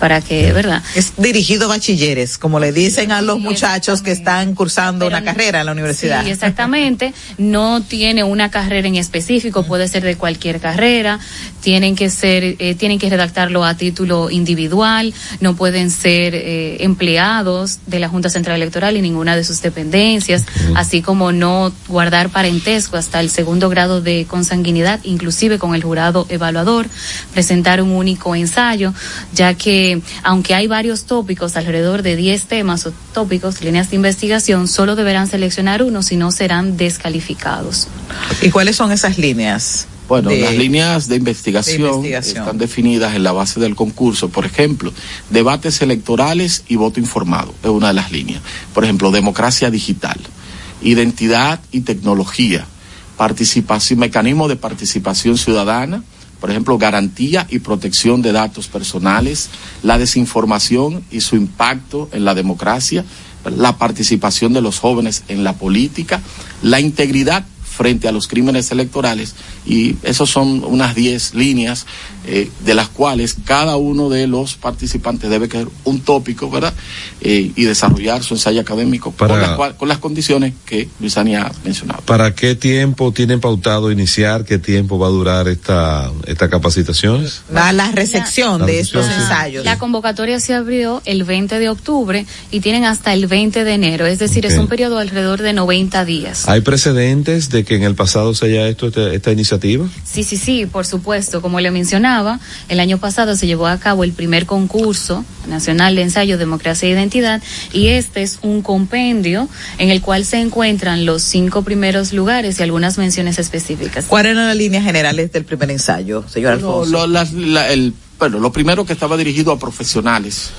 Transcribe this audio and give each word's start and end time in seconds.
para 0.00 0.20
que, 0.20 0.52
¿verdad? 0.52 0.82
Es 0.96 1.12
dirigido 1.16 1.66
a 1.66 1.68
bachilleres, 1.68 2.38
como 2.38 2.58
le 2.58 2.72
dicen 2.72 3.12
a 3.12 3.22
los 3.22 3.38
muchachos 3.38 4.02
que 4.02 4.10
están 4.10 4.56
cursando 4.56 5.06
una 5.06 5.22
carrera 5.22 5.60
en 5.60 5.66
la 5.66 5.72
universidad. 5.72 6.24
Sí, 6.24 6.30
exactamente. 6.32 7.14
No 7.38 7.82
tiene 7.82 8.24
una 8.24 8.50
carrera 8.50 8.88
en 8.88 8.96
específico, 8.96 9.64
puede 9.64 9.86
ser 9.86 10.02
de 10.02 10.16
cualquier 10.16 10.58
carrera. 10.58 11.20
Tienen 11.60 11.94
que 11.94 12.10
ser, 12.10 12.56
eh, 12.58 12.74
tienen 12.74 12.98
que 12.98 13.08
redactarlo 13.08 13.64
a 13.64 13.76
título 13.76 14.30
individual. 14.30 15.14
No 15.40 15.54
pueden 15.54 15.90
ser 15.90 16.34
eh, 16.34 16.78
empleados 16.80 17.78
de 17.86 17.98
la 17.98 18.08
Junta 18.08 18.30
Central 18.30 18.56
Electoral 18.56 18.96
y 18.96 19.02
ninguna 19.02 19.36
de 19.36 19.44
sus 19.44 19.62
dependencias, 19.62 20.44
así 20.74 21.02
como 21.02 21.32
no 21.32 21.72
guardar 21.88 22.30
parentesco 22.30 22.96
hasta 22.96 23.20
el 23.20 23.30
segundo 23.30 23.68
grado 23.68 24.00
de 24.00 24.26
consanguinidad, 24.28 25.00
inclusive 25.04 25.58
con 25.58 25.74
el 25.74 25.82
jurado 25.82 26.26
evaluador. 26.28 26.88
Presentar 27.32 27.82
un 27.82 27.90
único 27.90 28.34
ensayo, 28.34 28.92
ya 29.34 29.54
que 29.54 30.00
aunque 30.22 30.54
hay 30.54 30.66
varios 30.66 31.04
tópicos, 31.04 31.56
alrededor 31.56 32.02
de 32.02 32.16
10 32.16 32.44
temas 32.44 32.86
o 32.86 32.92
tópicos, 33.12 33.62
líneas 33.62 33.90
de 33.90 33.96
investigación, 33.96 34.68
solo 34.68 34.96
deberán 34.96 35.28
seleccionar 35.28 35.82
uno, 35.82 36.02
si 36.02 36.16
no 36.16 36.30
serán 36.32 36.76
descalificados. 36.76 37.88
¿Y 38.40 38.50
cuáles 38.50 38.76
son 38.76 38.92
esas 38.92 39.18
líneas? 39.18 39.86
Bueno, 40.08 40.30
de- 40.30 40.40
las 40.40 40.54
líneas 40.54 41.08
de 41.08 41.16
investigación, 41.16 41.80
de 41.82 41.86
investigación. 42.08 42.44
están 42.44 42.58
definidas 42.58 43.14
en 43.14 43.22
la 43.22 43.32
base 43.32 43.60
del 43.60 43.74
concurso. 43.74 44.28
Por 44.28 44.44
ejemplo, 44.44 44.92
debates 45.30 45.80
electorales 45.82 46.64
y 46.68 46.76
voto 46.76 47.00
informado 47.00 47.54
es 47.62 47.70
una 47.70 47.88
de 47.88 47.94
las 47.94 48.12
líneas. 48.12 48.42
Por 48.74 48.84
ejemplo, 48.84 49.10
democracia 49.10 49.70
digital, 49.70 50.18
identidad 50.82 51.60
y 51.70 51.80
tecnología, 51.80 52.66
participación, 53.16 54.00
mecanismo 54.00 54.48
de 54.48 54.56
participación 54.56 55.38
ciudadana, 55.38 56.02
por 56.40 56.50
ejemplo, 56.50 56.76
garantía 56.76 57.46
y 57.48 57.60
protección 57.60 58.20
de 58.20 58.32
datos 58.32 58.66
personales, 58.66 59.48
la 59.84 59.96
desinformación 59.96 61.04
y 61.12 61.20
su 61.20 61.36
impacto 61.36 62.08
en 62.12 62.24
la 62.24 62.34
democracia, 62.34 63.04
la 63.56 63.76
participación 63.78 64.52
de 64.52 64.60
los 64.60 64.78
jóvenes 64.80 65.22
en 65.28 65.44
la 65.44 65.52
política, 65.54 66.20
la 66.62 66.80
integridad 66.80 67.44
frente 67.76 68.06
a 68.08 68.12
los 68.12 68.28
crímenes 68.28 68.70
electorales 68.70 69.34
y 69.66 69.96
esos 70.02 70.28
son 70.30 70.62
unas 70.64 70.94
10 70.94 71.34
líneas 71.34 71.86
eh, 72.26 72.50
de 72.64 72.74
las 72.74 72.88
cuales 72.88 73.36
cada 73.44 73.76
uno 73.76 74.08
de 74.08 74.26
los 74.26 74.54
participantes 74.54 75.28
debe 75.30 75.48
querer 75.48 75.68
un 75.84 76.00
tópico, 76.00 76.50
¿verdad? 76.50 76.72
Eh, 77.20 77.50
y 77.56 77.64
desarrollar 77.64 78.22
su 78.22 78.34
ensayo 78.34 78.60
académico 78.60 79.10
Para- 79.12 79.32
con, 79.34 79.40
las, 79.42 79.50
cual- 79.56 79.76
con 79.76 79.88
las 79.88 79.98
condiciones 79.98 80.52
que 80.66 80.88
Luisani 81.00 81.34
ha 81.36 81.50
mencionado. 81.64 82.02
¿Para 82.02 82.34
qué 82.34 82.54
tiempo 82.54 83.12
tienen 83.12 83.40
pautado 83.40 83.90
iniciar? 83.90 84.44
¿Qué 84.44 84.58
tiempo 84.58 84.98
va 84.98 85.06
a 85.08 85.10
durar 85.10 85.48
esta, 85.48 86.12
esta 86.26 86.48
capacitaciones? 86.48 87.42
La, 87.52 87.72
la 87.72 87.90
recepción 87.90 88.60
La 88.60 88.66
de 88.66 88.72
recepción, 88.72 89.00
estos 89.02 89.06
sí. 89.16 89.20
ensayos. 89.22 89.64
La 89.64 89.78
convocatoria 89.78 90.38
se 90.40 90.54
abrió 90.54 91.02
el 91.04 91.24
20 91.24 91.58
de 91.58 91.68
octubre 91.68 92.26
y 92.50 92.60
tienen 92.60 92.84
hasta 92.84 93.12
el 93.14 93.26
20 93.26 93.64
de 93.64 93.72
enero, 93.72 94.06
es 94.06 94.18
decir, 94.18 94.46
es 94.46 94.58
un 94.58 94.68
periodo 94.68 94.98
alrededor 94.98 95.42
de 95.42 95.52
90 95.52 96.04
días. 96.04 96.48
¿Hay 96.48 96.60
precedentes 96.60 97.50
de 97.50 97.61
que 97.64 97.74
en 97.76 97.82
el 97.82 97.94
pasado 97.94 98.34
se 98.34 98.46
haya 98.46 98.68
hecho 98.68 98.86
esta, 98.88 99.12
esta 99.12 99.32
iniciativa? 99.32 99.86
Sí, 100.04 100.24
sí, 100.24 100.36
sí, 100.36 100.66
por 100.66 100.86
supuesto. 100.86 101.40
Como 101.42 101.60
le 101.60 101.70
mencionaba, 101.70 102.40
el 102.68 102.80
año 102.80 102.98
pasado 102.98 103.36
se 103.36 103.46
llevó 103.46 103.66
a 103.66 103.78
cabo 103.78 104.04
el 104.04 104.12
primer 104.12 104.46
concurso 104.46 105.24
nacional 105.48 105.94
de 105.96 106.02
ensayo 106.02 106.38
Democracia 106.38 106.88
e 106.88 106.92
Identidad 106.92 107.42
y 107.72 107.88
este 107.88 108.22
es 108.22 108.38
un 108.42 108.62
compendio 108.62 109.48
en 109.78 109.90
el 109.90 110.00
cual 110.00 110.24
se 110.24 110.38
encuentran 110.40 111.04
los 111.04 111.22
cinco 111.22 111.62
primeros 111.62 112.12
lugares 112.12 112.60
y 112.60 112.62
algunas 112.62 112.98
menciones 112.98 113.38
específicas. 113.38 114.04
¿Cuáles 114.06 114.32
eran 114.32 114.46
las 114.46 114.56
líneas 114.56 114.84
generales 114.84 115.32
del 115.32 115.44
primer 115.44 115.70
ensayo, 115.70 116.24
señor 116.28 116.52
Alfonso? 116.52 116.90
lo, 116.92 117.06
las- 117.06 117.32
la- 117.32 117.70
el, 117.72 117.92
bueno, 118.18 118.38
lo 118.38 118.52
primero 118.52 118.84
que 118.86 118.92
estaba 118.92 119.16
dirigido 119.16 119.50
a 119.52 119.58
profesionales. 119.58 120.50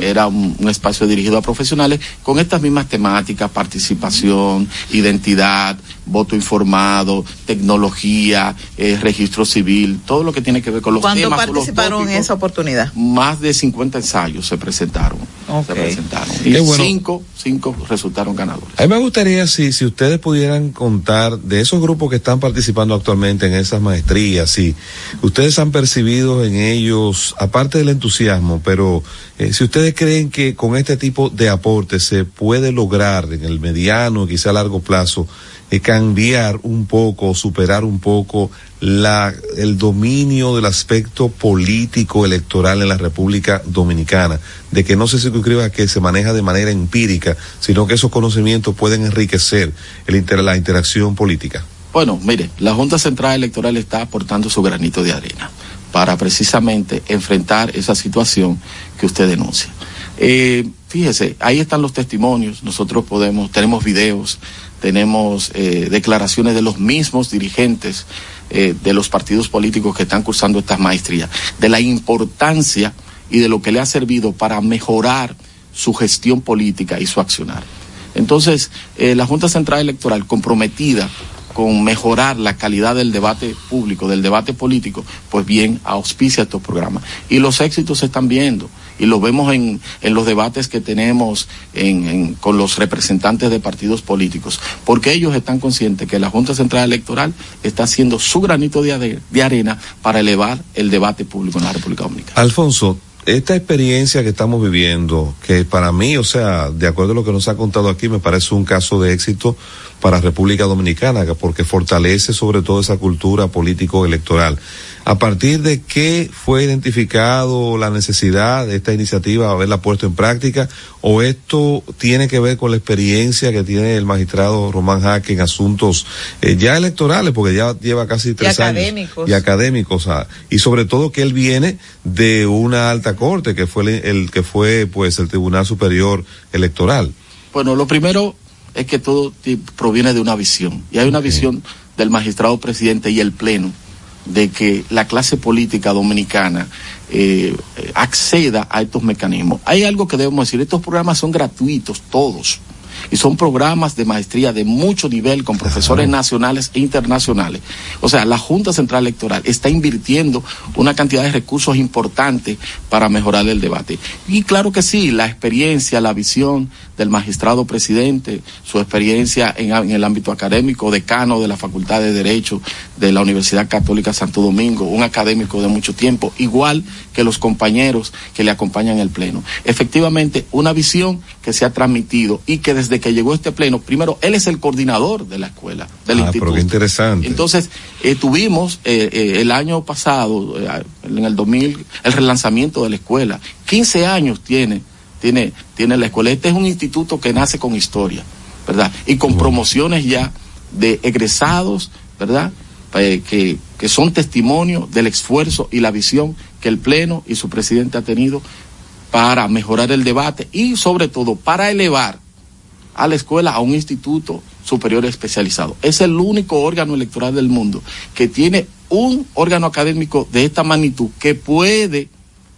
Era 0.00 0.26
un, 0.26 0.56
un 0.58 0.68
espacio 0.70 1.06
dirigido 1.06 1.36
a 1.36 1.42
profesionales 1.42 2.00
con 2.22 2.38
estas 2.38 2.62
mismas 2.62 2.88
temáticas, 2.88 3.50
participación, 3.50 4.66
identidad, 4.92 5.76
voto 6.08 6.34
informado, 6.34 7.24
tecnología, 7.46 8.54
eh, 8.76 8.98
registro 9.00 9.44
civil, 9.44 10.00
todo 10.06 10.22
lo 10.22 10.32
que 10.32 10.42
tiene 10.42 10.62
que 10.62 10.70
ver 10.70 10.82
con 10.82 10.94
los 10.94 11.02
¿Cuánto 11.02 11.22
temas. 11.22 11.38
o 11.38 11.46
los 11.46 11.54
participaron 11.54 12.08
en 12.08 12.16
esa 12.16 12.34
oportunidad? 12.34 12.92
Más 12.94 13.40
de 13.40 13.54
50 13.54 13.98
ensayos 13.98 14.46
se 14.46 14.56
presentaron. 14.56 15.18
Se 15.66 15.74
presentaron. 15.74 16.34
Y 16.44 16.58
bueno. 16.58 16.84
cinco, 16.84 17.22
cinco 17.36 17.74
resultaron 17.88 18.36
ganadores. 18.36 18.78
A 18.78 18.82
mí 18.82 18.88
me 18.88 18.98
gustaría 18.98 19.46
si, 19.46 19.72
si 19.72 19.86
ustedes 19.86 20.18
pudieran 20.18 20.72
contar 20.72 21.38
de 21.38 21.60
esos 21.60 21.80
grupos 21.80 22.10
que 22.10 22.16
están 22.16 22.38
participando 22.38 22.94
actualmente 22.94 23.46
en 23.46 23.54
esas 23.54 23.80
maestrías, 23.80 24.50
si 24.50 24.74
ustedes 25.22 25.58
han 25.58 25.70
percibido 25.70 26.44
en 26.44 26.56
ellos, 26.56 27.34
aparte 27.38 27.78
del 27.78 27.88
entusiasmo, 27.88 28.60
pero 28.62 29.02
eh, 29.38 29.52
si 29.52 29.64
ustedes 29.64 29.94
creen 29.94 30.30
que 30.30 30.54
con 30.54 30.76
este 30.76 30.96
tipo 30.96 31.30
de 31.30 31.48
aportes 31.48 32.04
se 32.04 32.24
puede 32.24 32.72
lograr 32.72 33.32
en 33.32 33.44
el 33.44 33.60
mediano, 33.60 34.26
quizá 34.26 34.50
a 34.50 34.54
largo 34.54 34.80
plazo, 34.80 35.26
eh, 35.70 35.80
cambiar 35.80 36.58
un 36.62 36.86
poco, 36.86 37.34
superar 37.34 37.84
un 37.84 37.98
poco 37.98 38.50
la, 38.80 39.34
el 39.56 39.76
dominio 39.76 40.54
del 40.56 40.64
aspecto 40.66 41.28
político 41.28 42.24
electoral 42.24 42.82
en 42.82 42.88
la 42.88 42.96
República 42.96 43.62
Dominicana, 43.64 44.40
de 44.70 44.84
que 44.84 44.96
no 44.96 45.08
se 45.08 45.18
circunscriba 45.18 45.70
que 45.70 45.88
se 45.88 46.00
maneja 46.00 46.32
de 46.32 46.42
manera 46.42 46.70
empírica, 46.70 47.36
sino 47.60 47.86
que 47.86 47.94
esos 47.94 48.10
conocimientos 48.10 48.74
pueden 48.74 49.04
enriquecer 49.04 49.72
el 50.06 50.24
la 50.44 50.56
interacción 50.56 51.14
política. 51.14 51.64
Bueno, 51.92 52.18
mire, 52.22 52.50
la 52.58 52.74
Junta 52.74 52.98
Central 52.98 53.36
Electoral 53.36 53.76
está 53.76 54.02
aportando 54.02 54.50
su 54.50 54.62
granito 54.62 55.02
de 55.02 55.12
arena 55.12 55.50
para 55.92 56.16
precisamente 56.16 57.02
enfrentar 57.08 57.74
esa 57.74 57.94
situación 57.94 58.60
que 59.00 59.06
usted 59.06 59.28
denuncia. 59.28 59.70
Eh, 60.18 60.68
fíjese, 60.88 61.36
ahí 61.40 61.60
están 61.60 61.80
los 61.80 61.92
testimonios, 61.92 62.62
nosotros 62.62 63.04
podemos, 63.04 63.50
tenemos 63.50 63.84
videos, 63.84 64.38
tenemos 64.80 65.50
eh, 65.54 65.88
declaraciones 65.90 66.54
de 66.54 66.62
los 66.62 66.78
mismos 66.78 67.30
dirigentes 67.30 68.06
eh, 68.50 68.74
de 68.82 68.92
los 68.92 69.08
partidos 69.08 69.48
políticos 69.48 69.96
que 69.96 70.04
están 70.04 70.22
cursando 70.22 70.58
estas 70.58 70.78
maestrías, 70.78 71.28
de 71.58 71.68
la 71.68 71.80
importancia 71.80 72.92
y 73.30 73.40
de 73.40 73.48
lo 73.48 73.60
que 73.60 73.72
le 73.72 73.80
ha 73.80 73.86
servido 73.86 74.32
para 74.32 74.60
mejorar 74.60 75.36
su 75.72 75.92
gestión 75.94 76.40
política 76.40 76.98
y 77.00 77.06
su 77.06 77.20
accionar. 77.20 77.62
Entonces, 78.14 78.70
eh, 78.96 79.14
la 79.14 79.26
Junta 79.26 79.48
Central 79.48 79.80
Electoral 79.80 80.26
comprometida 80.26 81.08
con 81.52 81.82
mejorar 81.82 82.36
la 82.36 82.56
calidad 82.56 82.94
del 82.94 83.12
debate 83.12 83.54
público, 83.68 84.08
del 84.08 84.22
debate 84.22 84.54
político, 84.54 85.04
pues 85.30 85.44
bien, 85.44 85.80
auspicia 85.84 86.44
estos 86.44 86.62
programas. 86.62 87.02
Y 87.28 87.38
los 87.38 87.60
éxitos 87.60 87.98
se 87.98 88.06
están 88.06 88.28
viendo. 88.28 88.70
Y 88.98 89.06
lo 89.06 89.20
vemos 89.20 89.52
en, 89.54 89.80
en 90.00 90.14
los 90.14 90.26
debates 90.26 90.68
que 90.68 90.80
tenemos 90.80 91.48
en- 91.74 92.34
con 92.34 92.56
los 92.58 92.76
representantes 92.78 93.50
de 93.50 93.60
partidos 93.60 94.02
políticos. 94.02 94.60
Porque 94.84 95.12
ellos 95.12 95.34
están 95.34 95.60
conscientes 95.60 96.08
que 96.08 96.18
la 96.18 96.30
Junta 96.30 96.54
Central 96.54 96.84
Electoral 96.84 97.32
está 97.62 97.84
haciendo 97.84 98.18
su 98.18 98.40
granito 98.40 98.82
de, 98.82 99.18
de 99.30 99.42
arena 99.42 99.78
para 100.02 100.20
elevar 100.20 100.62
el 100.74 100.90
debate 100.90 101.24
público 101.24 101.58
en 101.58 101.64
la 101.64 101.72
República 101.72 102.04
Dominicana. 102.04 102.40
Alfonso, 102.40 102.98
esta 103.26 103.54
experiencia 103.54 104.22
que 104.22 104.30
estamos 104.30 104.62
viviendo, 104.62 105.34
que 105.46 105.64
para 105.66 105.92
mí, 105.92 106.16
o 106.16 106.24
sea, 106.24 106.70
de 106.70 106.86
acuerdo 106.86 107.12
a 107.12 107.14
lo 107.14 107.24
que 107.24 107.32
nos 107.32 107.46
ha 107.48 107.56
contado 107.56 107.90
aquí, 107.90 108.08
me 108.08 108.20
parece 108.20 108.54
un 108.54 108.64
caso 108.64 109.00
de 109.02 109.12
éxito 109.12 109.54
para 110.00 110.20
República 110.20 110.64
Dominicana, 110.64 111.26
que- 111.26 111.34
porque 111.34 111.62
fortalece 111.64 112.32
sobre 112.32 112.62
todo 112.62 112.80
esa 112.80 112.96
cultura 112.96 113.48
político-electoral. 113.48 114.58
¿A 115.04 115.18
partir 115.18 115.62
de 115.62 115.80
qué 115.80 116.28
fue 116.30 116.64
identificado 116.64 117.78
la 117.78 117.88
necesidad 117.90 118.66
de 118.66 118.76
esta 118.76 118.92
iniciativa, 118.92 119.50
haberla 119.50 119.80
puesto 119.80 120.06
en 120.06 120.14
práctica? 120.14 120.68
¿O 121.00 121.22
esto 121.22 121.82
tiene 121.98 122.28
que 122.28 122.40
ver 122.40 122.56
con 122.58 122.70
la 122.72 122.76
experiencia 122.76 123.50
que 123.52 123.62
tiene 123.64 123.96
el 123.96 124.04
magistrado 124.04 124.70
Román 124.70 125.00
Jaque 125.00 125.32
en 125.32 125.40
asuntos 125.40 126.04
eh, 126.42 126.56
ya 126.58 126.76
electorales, 126.76 127.32
porque 127.32 127.54
ya 127.54 127.74
lleva 127.80 128.06
casi 128.06 128.34
tres 128.34 128.60
años? 128.60 128.78
académicos. 128.82 129.28
Y 129.28 129.32
académicos. 129.32 130.08
ah, 130.08 130.26
y 130.50 130.58
sobre 130.58 130.84
todo 130.84 131.10
que 131.12 131.22
él 131.22 131.32
viene 131.32 131.78
de 132.04 132.46
una 132.46 132.90
alta 132.90 133.16
corte, 133.16 133.54
que 133.54 133.66
fue 133.66 133.84
el, 133.84 133.88
el 134.04 134.30
que 134.30 134.42
fue 134.42 134.86
pues 134.86 135.18
el 135.18 135.28
Tribunal 135.28 135.64
Superior 135.64 136.24
Electoral. 136.52 137.12
Bueno, 137.52 137.74
lo 137.76 137.86
primero 137.86 138.34
es 138.74 138.84
que 138.86 138.98
todo 138.98 139.32
ti- 139.42 139.56
proviene 139.76 140.12
de 140.12 140.20
una 140.20 140.36
visión. 140.36 140.82
Y 140.92 140.98
hay 140.98 141.08
una 141.08 141.20
visión 141.20 141.62
del 141.96 142.10
magistrado 142.10 142.58
presidente 142.60 143.10
y 143.10 143.20
el 143.20 143.32
pleno 143.32 143.72
de 144.28 144.50
que 144.50 144.84
la 144.90 145.06
clase 145.06 145.36
política 145.36 145.92
dominicana 145.92 146.68
eh, 147.10 147.56
acceda 147.94 148.66
a 148.70 148.82
estos 148.82 149.02
mecanismos. 149.02 149.60
Hay 149.64 149.84
algo 149.84 150.06
que 150.06 150.16
debemos 150.16 150.46
decir, 150.46 150.60
estos 150.60 150.82
programas 150.82 151.18
son 151.18 151.30
gratuitos, 151.30 152.00
todos. 152.02 152.60
Y 153.10 153.16
son 153.16 153.36
programas 153.36 153.96
de 153.96 154.04
maestría 154.04 154.52
de 154.52 154.64
mucho 154.64 155.08
nivel 155.08 155.44
con 155.44 155.58
profesores 155.58 156.08
nacionales 156.08 156.70
e 156.74 156.80
internacionales. 156.80 157.60
O 158.00 158.08
sea, 158.08 158.24
la 158.24 158.38
Junta 158.38 158.72
Central 158.72 159.04
Electoral 159.04 159.42
está 159.44 159.68
invirtiendo 159.68 160.42
una 160.76 160.94
cantidad 160.94 161.22
de 161.22 161.32
recursos 161.32 161.76
importantes 161.76 162.58
para 162.88 163.08
mejorar 163.08 163.46
el 163.48 163.60
debate. 163.60 163.98
Y 164.26 164.42
claro 164.42 164.72
que 164.72 164.82
sí, 164.82 165.10
la 165.10 165.26
experiencia, 165.26 166.00
la 166.00 166.12
visión 166.12 166.70
del 166.96 167.10
magistrado 167.10 167.64
presidente, 167.64 168.42
su 168.64 168.78
experiencia 168.78 169.54
en, 169.56 169.72
en 169.72 169.90
el 169.90 170.04
ámbito 170.04 170.32
académico, 170.32 170.90
decano 170.90 171.40
de 171.40 171.48
la 171.48 171.56
Facultad 171.56 172.00
de 172.00 172.12
Derecho 172.12 172.60
de 172.96 173.12
la 173.12 173.22
Universidad 173.22 173.68
Católica 173.68 174.12
Santo 174.12 174.42
Domingo, 174.42 174.84
un 174.84 175.02
académico 175.02 175.62
de 175.62 175.68
mucho 175.68 175.94
tiempo, 175.94 176.32
igual 176.38 176.84
que 177.12 177.24
los 177.24 177.38
compañeros 177.38 178.12
que 178.34 178.44
le 178.44 178.50
acompañan 178.50 178.96
en 178.96 179.00
el 179.00 179.10
Pleno. 179.10 179.42
Efectivamente, 179.64 180.46
una 180.52 180.72
visión 180.72 181.20
que 181.42 181.52
se 181.52 181.64
ha 181.64 181.72
transmitido 181.72 182.40
y 182.46 182.58
que 182.58 182.74
desde 182.74 182.87
que 183.00 183.12
llegó 183.12 183.34
este 183.34 183.52
Pleno, 183.52 183.80
primero, 183.80 184.18
él 184.22 184.34
es 184.34 184.46
el 184.46 184.58
coordinador 184.58 185.26
de 185.26 185.38
la 185.38 185.48
escuela, 185.48 185.86
del 186.06 186.18
ah, 186.18 186.22
instituto. 186.22 186.46
pero 186.46 186.54
qué 186.54 186.60
interesante. 186.60 187.26
Entonces, 187.26 187.70
eh, 188.02 188.14
tuvimos 188.14 188.80
eh, 188.84 189.08
eh, 189.12 189.40
el 189.40 189.50
año 189.50 189.84
pasado, 189.84 190.56
en 191.02 191.24
el 191.24 191.36
2000, 191.36 191.84
el 192.04 192.12
relanzamiento 192.12 192.82
de 192.84 192.90
la 192.90 192.96
escuela. 192.96 193.40
15 193.66 194.06
años 194.06 194.40
tiene, 194.40 194.82
tiene, 195.20 195.52
tiene 195.74 195.96
la 195.96 196.06
escuela. 196.06 196.30
Este 196.30 196.48
es 196.48 196.54
un 196.54 196.66
instituto 196.66 197.20
que 197.20 197.32
nace 197.32 197.58
con 197.58 197.74
historia, 197.74 198.24
¿verdad? 198.66 198.90
Y 199.06 199.16
con 199.16 199.36
promociones 199.36 200.04
ya 200.04 200.32
de 200.72 201.00
egresados, 201.02 201.90
¿verdad? 202.18 202.52
Que, 202.92 203.58
que 203.78 203.88
son 203.88 204.12
testimonio 204.12 204.88
del 204.90 205.06
esfuerzo 205.06 205.68
y 205.70 205.80
la 205.80 205.90
visión 205.90 206.34
que 206.60 206.68
el 206.68 206.78
Pleno 206.78 207.22
y 207.26 207.34
su 207.34 207.48
presidente 207.48 207.98
ha 207.98 208.02
tenido 208.02 208.42
para 209.10 209.48
mejorar 209.48 209.90
el 209.92 210.04
debate 210.04 210.48
y 210.52 210.76
sobre 210.76 211.08
todo 211.08 211.36
para 211.36 211.70
elevar 211.70 212.18
a 212.98 213.08
la 213.08 213.14
escuela 213.14 213.52
a 213.52 213.60
un 213.60 213.74
instituto 213.74 214.42
superior 214.64 215.04
especializado. 215.06 215.76
Es 215.82 216.00
el 216.00 216.12
único 216.14 216.60
órgano 216.60 216.94
electoral 216.94 217.34
del 217.34 217.48
mundo 217.48 217.82
que 218.14 218.28
tiene 218.28 218.66
un 218.90 219.26
órgano 219.34 219.66
académico 219.66 220.28
de 220.32 220.44
esta 220.44 220.62
magnitud 220.64 221.08
que 221.18 221.34
puede 221.34 222.08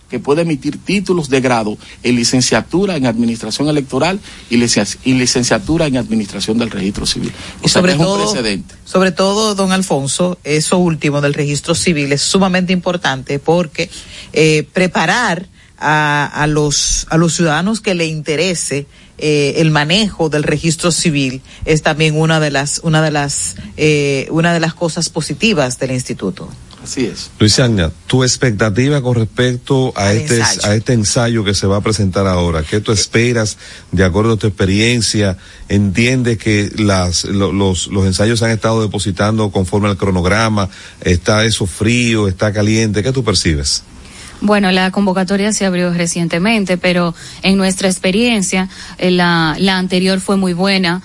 que 0.09 0.19
puede 0.19 0.43
emitir 0.43 0.77
títulos 0.77 1.29
de 1.31 1.41
grado 1.41 1.79
en 2.03 2.17
licenciatura 2.17 2.97
en 2.97 3.07
administración 3.07 3.69
electoral 3.69 4.19
y, 4.51 4.57
licencia- 4.57 4.99
y 5.05 5.15
licenciatura 5.15 5.87
en 5.87 5.97
administración 5.99 6.59
del 6.59 6.69
registro 6.73 7.07
civil. 7.07 7.31
O 7.63 7.67
Y 7.67 7.69
sobre 7.69 7.93
que 7.93 7.95
es 7.95 8.01
un 8.01 8.05
todo, 8.07 8.33
precedente. 8.33 8.75
sobre 8.85 9.13
todo, 9.13 9.55
don 9.55 9.71
Alfonso, 9.71 10.37
eso 10.43 10.79
último 10.79 11.21
del 11.21 11.33
registro 11.33 11.77
civil 11.77 12.11
es 12.13 12.23
sumamente 12.23 12.73
importante 12.73 13.39
porque 13.39 13.89
eh, 14.33 14.67
preparar 14.73 15.47
a, 15.81 16.27
a 16.27 16.47
los 16.47 17.07
a 17.11 17.17
los 17.17 17.35
ciudadanos 17.35 17.81
que 17.81 17.95
le 17.95 18.07
interese 18.07 18.87
eh, 19.19 19.55
el 19.57 19.71
manejo 19.71 20.29
del 20.29 20.43
registro 20.45 20.91
civil 20.93 21.43
es 21.65 21.83
también 21.83 22.17
una 22.19 22.39
de 22.41 22.51
las 22.51 22.81
una 22.85 23.03
de 23.03 23.11
las 23.11 23.57
eh, 23.77 24.27
una 24.31 24.53
de 24.55 24.61
las 24.61 24.75
cosas 24.75 25.09
positivas 25.09 25.79
del 25.79 25.91
instituto. 25.93 26.49
Así 26.83 27.05
es. 27.05 27.31
Luis 27.39 27.59
Agna, 27.61 27.93
tu 28.07 28.25
expectativa 28.25 29.03
con 29.03 29.15
respecto 29.15 29.93
a 29.97 30.09
Al 30.09 30.17
este, 30.17 30.39
ensayo. 30.39 30.61
a 30.65 30.75
este 30.75 30.93
ensayo 30.95 31.45
que 31.45 31.53
se 31.53 31.67
va 31.67 31.77
a 31.77 31.81
presentar 31.83 32.27
ahora, 32.27 32.63
¿qué 32.63 32.81
tú 32.81 32.91
esperas 32.93 33.59
de 33.93 34.03
acuerdo 34.03 34.33
a 34.33 34.37
tu 34.39 34.47
experiencia? 34.47 35.37
¿Entiendes 35.69 36.39
que 36.39 36.71
las, 36.79 37.25
lo- 37.25 37.53
los, 37.53 37.89
los 37.89 38.07
ensayos 38.07 38.39
se 38.39 38.47
han 38.47 38.53
estado 38.53 38.81
depositando 38.81 39.51
conforme 39.51 39.89
al 39.89 39.99
cronograma? 39.99 40.71
¿Está 41.03 41.45
eso 41.45 41.67
frío? 41.67 42.29
¿Está 42.29 42.51
caliente? 42.51 43.03
¿Qué 43.03 43.13
tú 43.13 43.23
percibes? 43.25 43.83
Bueno, 44.43 44.73
la 44.73 44.91
convocatoria 44.91 45.53
se 45.53 45.67
abrió 45.67 45.93
recientemente, 45.93 46.79
pero 46.79 47.15
en 47.43 47.59
nuestra 47.59 47.89
experiencia, 47.89 48.69
eh, 48.99 49.11
la, 49.11 49.55
la 49.59 49.77
anterior 49.77 50.21
fue 50.21 50.37
muy 50.37 50.55
buena. 50.55 51.03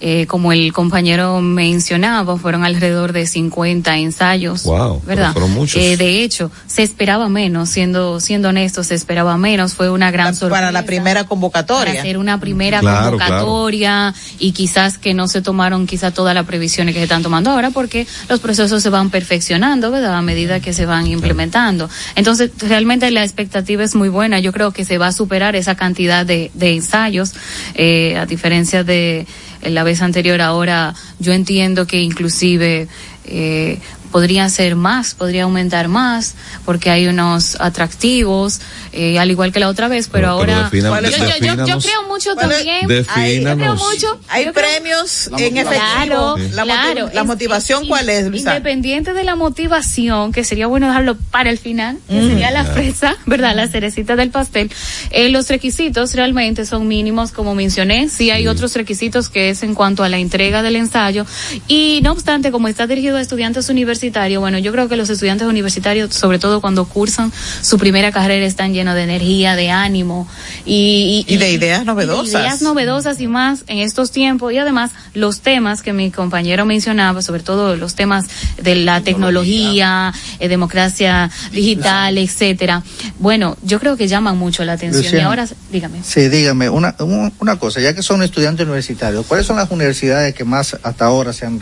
Eh, 0.00 0.26
como 0.26 0.52
el 0.52 0.72
compañero 0.72 1.40
mencionaba, 1.40 2.36
fueron 2.38 2.64
alrededor 2.64 3.12
de 3.12 3.26
50 3.26 3.96
ensayos. 3.98 4.62
Wow, 4.64 5.02
¿verdad? 5.04 5.32
fueron 5.32 5.52
muchos. 5.52 5.80
Eh, 5.80 5.96
de 5.96 6.22
hecho, 6.22 6.50
se 6.66 6.82
esperaba 6.82 7.28
menos, 7.28 7.68
siendo, 7.68 8.20
siendo 8.20 8.50
honestos, 8.50 8.88
se 8.88 8.94
esperaba 8.94 9.36
menos. 9.36 9.74
Fue 9.74 9.90
una 9.90 10.10
gran 10.10 10.34
sorpresa. 10.34 10.60
Para 10.60 10.72
la 10.72 10.84
primera 10.84 11.24
convocatoria. 11.24 11.86
Para 11.86 12.00
hacer 12.00 12.18
una 12.18 12.38
primera 12.38 12.80
Claro, 12.80 13.18
convocatoria 13.18 14.14
y 14.38 14.52
quizás 14.52 14.98
que 14.98 15.14
no 15.14 15.26
se 15.26 15.42
tomaron 15.42 15.86
quizás 15.86 16.14
todas 16.14 16.34
las 16.34 16.46
previsiones 16.46 16.94
que 16.94 17.00
se 17.00 17.04
están 17.04 17.22
tomando 17.22 17.50
ahora 17.50 17.70
porque 17.70 18.06
los 18.28 18.40
procesos 18.40 18.82
se 18.82 18.90
van 18.90 19.10
perfeccionando, 19.10 19.90
¿verdad? 19.90 20.14
A 20.14 20.22
medida 20.22 20.60
que 20.60 20.72
se 20.72 20.86
van 20.86 21.06
implementando. 21.06 21.90
Entonces, 22.14 22.50
realmente 22.58 23.10
la 23.10 23.24
expectativa 23.24 23.82
es 23.82 23.94
muy 23.94 24.08
buena. 24.08 24.38
Yo 24.38 24.52
creo 24.52 24.72
que 24.72 24.84
se 24.84 24.98
va 24.98 25.08
a 25.08 25.12
superar 25.12 25.56
esa 25.56 25.74
cantidad 25.74 26.24
de, 26.24 26.50
de 26.54 26.74
ensayos, 26.74 27.32
eh, 27.74 28.16
a 28.16 28.26
diferencia 28.26 28.84
de 28.84 29.26
la 29.62 29.84
vez 29.84 30.02
anterior. 30.02 30.40
Ahora, 30.40 30.94
yo 31.18 31.32
entiendo 31.32 31.86
que 31.86 32.00
inclusive 32.00 32.88
eh, 33.24 33.78
podría 34.10 34.48
ser 34.48 34.74
más, 34.76 35.14
podría 35.14 35.44
aumentar 35.44 35.88
más, 35.88 36.34
porque 36.64 36.90
hay 36.90 37.06
unos 37.08 37.56
atractivos, 37.60 38.60
eh, 38.92 39.18
al 39.18 39.30
igual 39.30 39.52
que 39.52 39.60
la 39.60 39.68
otra 39.68 39.88
vez, 39.88 40.08
pero, 40.10 40.38
Pero- 40.40 40.68
pero 40.70 40.88
ahora 40.94 41.08
defina- 41.08 41.26
yo, 41.26 41.26
yo- 41.26 41.46
yo- 41.46 41.54
yo 41.54 41.56
defínanos. 41.56 41.84
creo 41.84 42.02
mucho 42.08 42.34
también. 42.36 42.86
Defínanos. 42.86 43.44
Yo 43.44 43.56
creo 43.56 43.74
mucho. 43.90 44.20
Hay 44.28 44.42
creo- 44.44 44.54
premios 44.54 45.26
en 45.38 45.56
efectivo. 45.58 45.76
Claro, 45.76 46.36
la, 46.52 46.64
motiv- 46.64 47.24
motivación, 47.26 47.82
es- 47.82 47.88
¿cuál 47.88 48.08
es, 48.08 48.26
Luisa? 48.28 48.50
Independiente 48.56 49.12
de 49.12 49.24
la 49.24 49.36
motivación, 49.36 50.32
que 50.32 50.44
sería 50.44 50.66
bueno 50.66 50.86
dejarlo 50.88 51.16
para 51.30 51.50
el 51.50 51.58
final, 51.58 51.98
que 52.08 52.20
Mm. 52.20 52.28
sería 52.28 52.50
la 52.50 52.64
fresa, 52.64 53.16
¿verdad? 53.26 53.54
La 53.54 53.68
cerecita 53.68 54.16
del 54.16 54.30
pastel. 54.30 54.70
Eh, 55.10 55.28
los 55.28 55.48
requisitos 55.48 56.14
realmente 56.14 56.64
son 56.66 56.88
mínimos, 56.88 57.32
como 57.32 57.54
mencioné. 57.54 58.08
Sí 58.08 58.30
hay 58.30 58.46
otros 58.48 58.74
requisitos 58.74 59.28
que 59.28 59.50
es 59.50 59.62
en 59.62 59.74
cuanto 59.74 60.02
a 60.02 60.08
la 60.08 60.18
entrega 60.18 60.62
del 60.62 60.76
ensayo. 60.76 61.26
Y 61.66 62.00
no 62.02 62.12
obstante, 62.12 62.50
como 62.50 62.68
está 62.68 62.86
dirigido 62.86 63.16
a 63.16 63.20
estudiantes 63.20 63.68
universitarios, 63.68 63.97
bueno, 64.40 64.58
yo 64.58 64.72
creo 64.72 64.88
que 64.88 64.96
los 64.96 65.10
estudiantes 65.10 65.46
universitarios, 65.48 66.14
sobre 66.14 66.38
todo 66.38 66.60
cuando 66.60 66.84
cursan 66.86 67.32
su 67.62 67.78
primera 67.78 68.12
carrera, 68.12 68.46
están 68.46 68.72
llenos 68.72 68.94
de 68.94 69.02
energía, 69.04 69.56
de 69.56 69.70
ánimo 69.70 70.26
y, 70.64 71.24
Y 71.28 71.36
de 71.36 71.50
ideas 71.52 71.78
y 71.78 71.80
de 71.80 71.84
novedosas. 71.86 72.40
ideas 72.42 72.62
novedosas 72.62 73.20
y 73.20 73.26
más 73.26 73.64
en 73.66 73.78
estos 73.78 74.10
tiempos 74.10 74.52
y 74.52 74.58
además 74.58 74.90
los 75.14 75.40
temas 75.40 75.82
que 75.82 75.92
mi 75.92 76.10
compañero 76.10 76.64
mencionaba, 76.64 77.22
sobre 77.22 77.42
todo 77.42 77.76
los 77.76 77.94
temas 77.94 78.26
de 78.62 78.74
la 78.76 79.00
tecnología, 79.02 80.12
eh, 80.38 80.48
democracia 80.48 81.30
digital, 81.52 82.18
etcétera. 82.18 82.82
Bueno, 83.18 83.56
yo 83.62 83.78
creo 83.80 83.96
que 83.96 84.08
llaman 84.08 84.36
mucho 84.38 84.64
la 84.64 84.72
atención 84.74 85.14
y 85.14 85.20
ahora 85.20 85.46
dígame. 85.72 86.02
Sí, 86.04 86.28
dígame, 86.28 86.68
una, 86.68 86.94
un- 87.00 87.32
una 87.40 87.58
cosa, 87.58 87.80
ya 87.80 87.94
que 87.94 88.02
son 88.02 88.22
estudiantes 88.22 88.64
universitarios, 88.66 89.26
¿cuáles 89.26 89.46
son 89.46 89.56
las 89.56 89.70
universidades 89.70 90.34
que 90.34 90.44
más 90.44 90.76
hasta 90.82 91.04
ahora 91.04 91.32
se 91.32 91.46
han 91.46 91.58